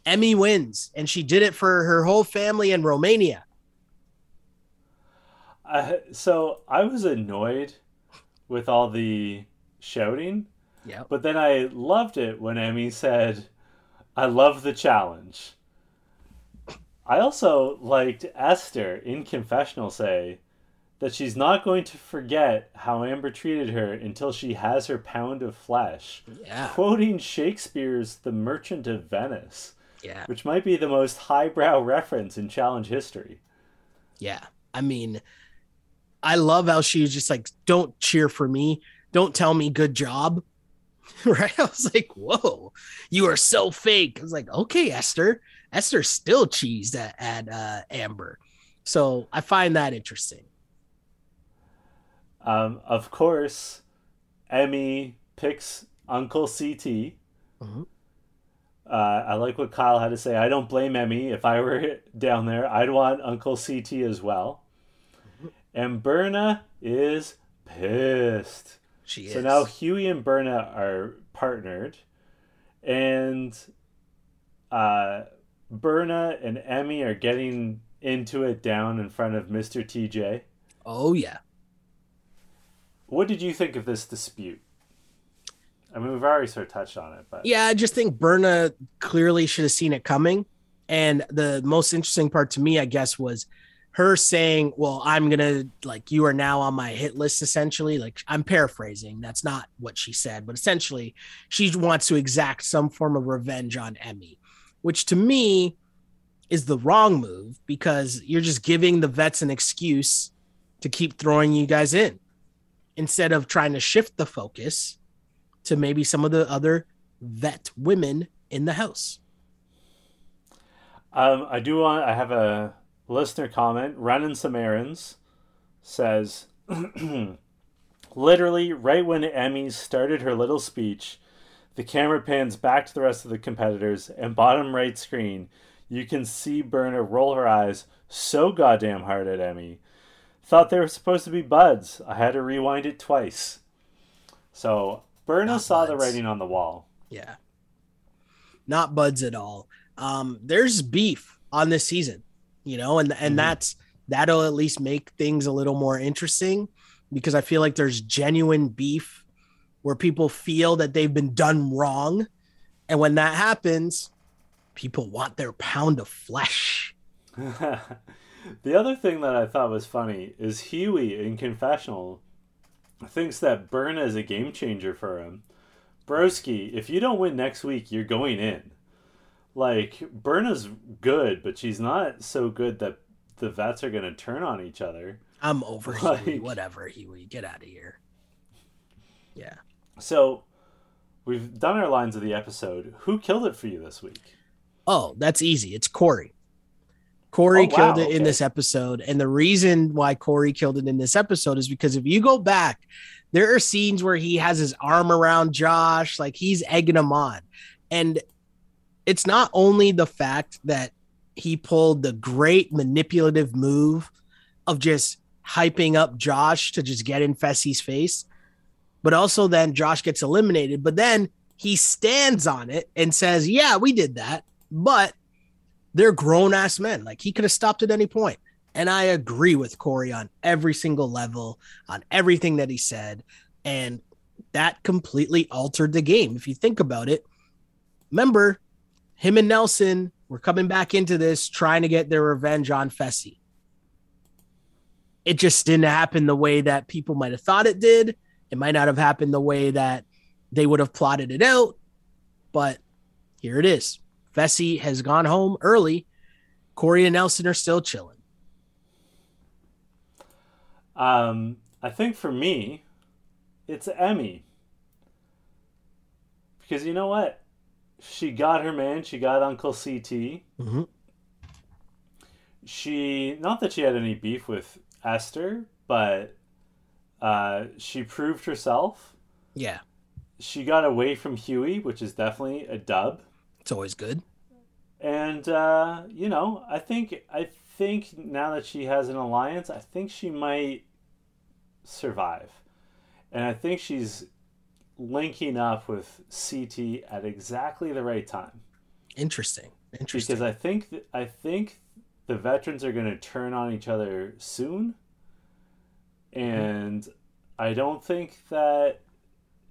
[0.05, 3.43] Emy wins, and she did it for her whole family in Romania.
[5.73, 7.73] Uh, so I was annoyed
[8.47, 9.43] with all the
[9.79, 10.45] shouting.
[10.85, 11.03] Yeah.
[11.09, 13.47] But then I loved it when Emy said,
[14.15, 15.53] I love the challenge.
[17.07, 20.37] I also liked Esther in confessional say,
[20.99, 25.41] that she's not going to forget how Amber treated her until she has her pound
[25.41, 26.23] of flesh.
[26.45, 26.69] Yeah.
[26.69, 29.73] Quoting Shakespeare's The Merchant of Venice.
[30.03, 30.25] Yeah.
[30.27, 33.39] Which might be the most highbrow reference in challenge history.
[34.19, 34.45] Yeah.
[34.73, 35.21] I mean,
[36.23, 38.81] I love how she was just like, don't cheer for me.
[39.11, 40.41] Don't tell me good job.
[41.25, 41.57] right?
[41.59, 42.73] I was like, whoa,
[43.09, 44.19] you are so fake.
[44.19, 45.41] I was like, okay, Esther.
[45.71, 48.39] Esther still cheesed at, at uh, Amber.
[48.83, 50.43] So I find that interesting.
[52.41, 53.81] Um, of course,
[54.51, 57.13] Emy picks Uncle CT.
[57.61, 57.83] Mm-hmm.
[58.85, 58.95] Uh,
[59.27, 60.35] I like what Kyle had to say.
[60.35, 61.33] I don't blame Emy.
[61.33, 64.62] If I were down there, I'd want Uncle CT as well.
[65.73, 68.77] And Berna is pissed.
[69.03, 69.33] She is.
[69.33, 71.97] so now Hughie and Berna are partnered,
[72.81, 73.57] and
[74.71, 75.23] uh,
[75.69, 79.83] Berna and Emy are getting into it down in front of Mr.
[79.83, 80.41] TJ.
[80.85, 81.39] Oh yeah.
[83.07, 84.61] What did you think of this dispute?
[85.95, 88.73] I mean, we've already sort of touched on it, but yeah, I just think Berna
[88.99, 90.45] clearly should have seen it coming.
[90.89, 93.45] And the most interesting part to me, I guess, was
[93.93, 97.97] her saying, Well, I'm gonna like you are now on my hit list, essentially.
[97.97, 101.15] Like I'm paraphrasing, that's not what she said, but essentially
[101.49, 104.37] she wants to exact some form of revenge on Emy,
[104.81, 105.77] which to me
[106.49, 110.31] is the wrong move because you're just giving the vets an excuse
[110.81, 112.19] to keep throwing you guys in
[112.95, 114.97] instead of trying to shift the focus
[115.63, 116.85] to maybe some of the other
[117.21, 119.19] vet women in the house.
[121.13, 122.03] Um, I do want.
[122.03, 122.73] I have a
[123.07, 123.95] listener comment.
[123.97, 125.17] running some errands,
[125.81, 126.47] says,
[128.15, 131.19] literally, right when Emy started her little speech,
[131.75, 135.49] the camera pans back to the rest of the competitors, and bottom right screen,
[135.89, 139.77] you can see Berna roll her eyes so goddamn hard at Emy.
[140.43, 142.01] Thought they were supposed to be buds.
[142.07, 143.59] I had to rewind it twice.
[144.51, 145.89] So Berna saw buds.
[145.89, 146.87] the writing on the wall.
[147.09, 147.35] Yeah.
[148.67, 149.67] Not buds at all.
[149.97, 152.23] Um, there's beef on this season,
[152.63, 153.35] you know, and and mm-hmm.
[153.35, 153.75] that's
[154.07, 156.67] that'll at least make things a little more interesting
[157.11, 159.23] because I feel like there's genuine beef
[159.81, 162.27] where people feel that they've been done wrong.
[162.89, 164.11] And when that happens,
[164.75, 166.95] people want their pound of flesh.
[167.35, 167.79] the
[168.65, 172.21] other thing that I thought was funny is Hughie in confessional
[173.07, 175.43] thinks that Berna is a game changer for him.
[176.07, 178.71] Broski, if you don't win next week, you're going in.
[179.55, 180.69] Like Berna's
[181.01, 182.97] good, but she's not so good that
[183.37, 185.19] the vets are going to turn on each other.
[185.41, 186.39] I'm over like, Hughie.
[186.39, 187.25] Whatever, Hughie.
[187.25, 187.99] Get out of here.
[189.35, 189.55] Yeah.
[189.99, 190.43] So
[191.25, 192.95] we've done our lines of the episode.
[192.99, 194.35] Who killed it for you this week?
[194.87, 195.75] Oh, that's easy.
[195.75, 196.33] It's Corey.
[197.31, 198.15] Corey oh, wow, killed it okay.
[198.15, 199.01] in this episode.
[199.01, 202.37] And the reason why Corey killed it in this episode is because if you go
[202.37, 202.87] back,
[203.31, 207.39] there are scenes where he has his arm around Josh, like he's egging him on.
[207.89, 208.21] And
[209.05, 210.91] it's not only the fact that
[211.35, 214.11] he pulled the great manipulative move
[214.67, 218.25] of just hyping up Josh to just get in Fessy's face,
[219.01, 220.83] but also then Josh gets eliminated.
[220.83, 224.45] But then he stands on it and says, Yeah, we did that.
[224.71, 225.13] But
[225.93, 227.03] they're grown ass men.
[227.03, 228.37] Like he could have stopped at any point.
[228.75, 233.23] And I agree with Corey on every single level, on everything that he said.
[233.63, 234.01] And
[234.53, 236.35] that completely altered the game.
[236.35, 237.23] If you think about it,
[238.09, 238.59] remember
[239.23, 243.37] him and Nelson were coming back into this trying to get their revenge on Fessy.
[245.23, 248.17] It just didn't happen the way that people might have thought it did.
[248.51, 250.03] It might not have happened the way that
[250.51, 251.77] they would have plotted it out.
[252.51, 252.79] But
[253.39, 253.99] here it is.
[254.35, 256.05] Fessy has gone home early.
[256.75, 258.17] Corey and Nelson are still chilling.
[260.97, 262.83] Um, I think for me,
[263.69, 264.41] it's Emy.
[266.59, 267.39] Because you know what?
[268.03, 269.03] She got her man.
[269.03, 270.41] She got Uncle CT.
[270.59, 270.83] Mm-hmm.
[272.65, 276.35] She, not that she had any beef with Esther, but
[277.21, 279.15] uh, she proved herself.
[279.53, 279.79] Yeah.
[280.39, 283.21] She got away from Hughie, which is definitely a dub.
[283.61, 284.21] It's always good.
[284.99, 289.79] And uh, you know, I think I think now that she has an alliance, I
[289.79, 290.83] think she might
[291.83, 292.49] survive.
[293.31, 294.25] And I think she's
[294.97, 298.61] linking up with CT at exactly the right time.
[299.15, 299.71] Interesting.
[299.99, 300.35] Interesting.
[300.35, 301.81] Because I think th- I think
[302.27, 304.95] the veterans are going to turn on each other soon.
[306.31, 307.11] And mm-hmm.
[307.59, 308.99] I don't think that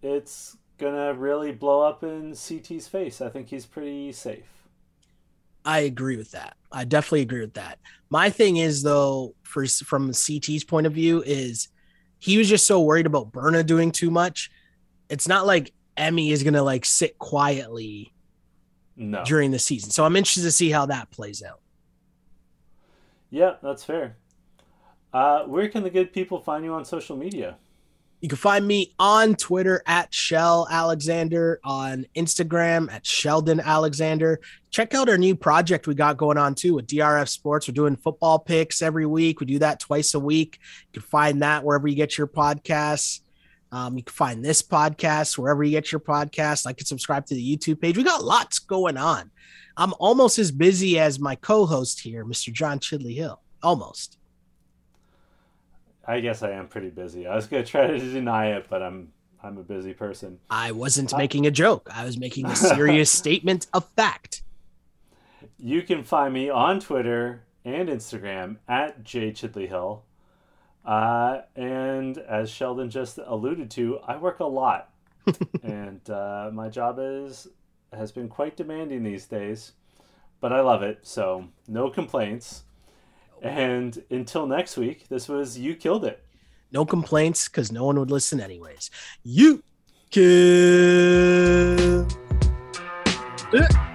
[0.02, 3.20] it's gonna really blow up in CT's face.
[3.20, 4.48] I think he's pretty safe.
[5.64, 6.56] I agree with that.
[6.72, 7.78] I definitely agree with that.
[8.10, 11.68] My thing is though, for from CT's point of view, is
[12.18, 14.50] he was just so worried about Berna doing too much.
[15.12, 18.14] It's not like Emy is gonna like sit quietly
[18.96, 19.22] no.
[19.24, 19.90] during the season.
[19.90, 21.60] So I'm interested to see how that plays out.
[23.28, 24.16] Yeah, that's fair.
[25.12, 27.58] Uh, where can the good people find you on social media?
[28.22, 34.40] You can find me on Twitter at Shell Alexander, on Instagram at Sheldon Alexander.
[34.70, 37.66] Check out our new project we got going on too with DRF Sports.
[37.68, 39.40] We're doing football picks every week.
[39.40, 40.60] We do that twice a week.
[40.92, 43.21] You can find that wherever you get your podcasts.
[43.72, 46.66] Um, you can find this podcast wherever you get your podcast.
[46.66, 47.96] Like and subscribe to the YouTube page.
[47.96, 49.30] We got lots going on.
[49.76, 52.52] I'm almost as busy as my co-host here, Mr.
[52.52, 53.40] John Chidley Hill.
[53.62, 54.18] Almost.
[56.06, 57.26] I guess I am pretty busy.
[57.26, 59.12] I was gonna try to deny it, but I'm
[59.42, 60.38] I'm a busy person.
[60.50, 61.88] I wasn't uh, making a joke.
[61.92, 64.42] I was making a serious statement of fact.
[65.58, 70.04] You can find me on Twitter and Instagram at J Chidley Hill.
[70.84, 74.90] Uh, and as Sheldon just alluded to, I work a lot,
[75.62, 77.48] and uh, my job is
[77.92, 79.72] has been quite demanding these days,
[80.40, 81.00] but I love it.
[81.02, 82.64] So no complaints.
[83.42, 86.24] And until next week, this was You Killed It.
[86.72, 88.90] No complaints because no one would listen anyways.
[89.24, 89.62] You
[90.10, 90.22] killed
[93.52, 93.91] it.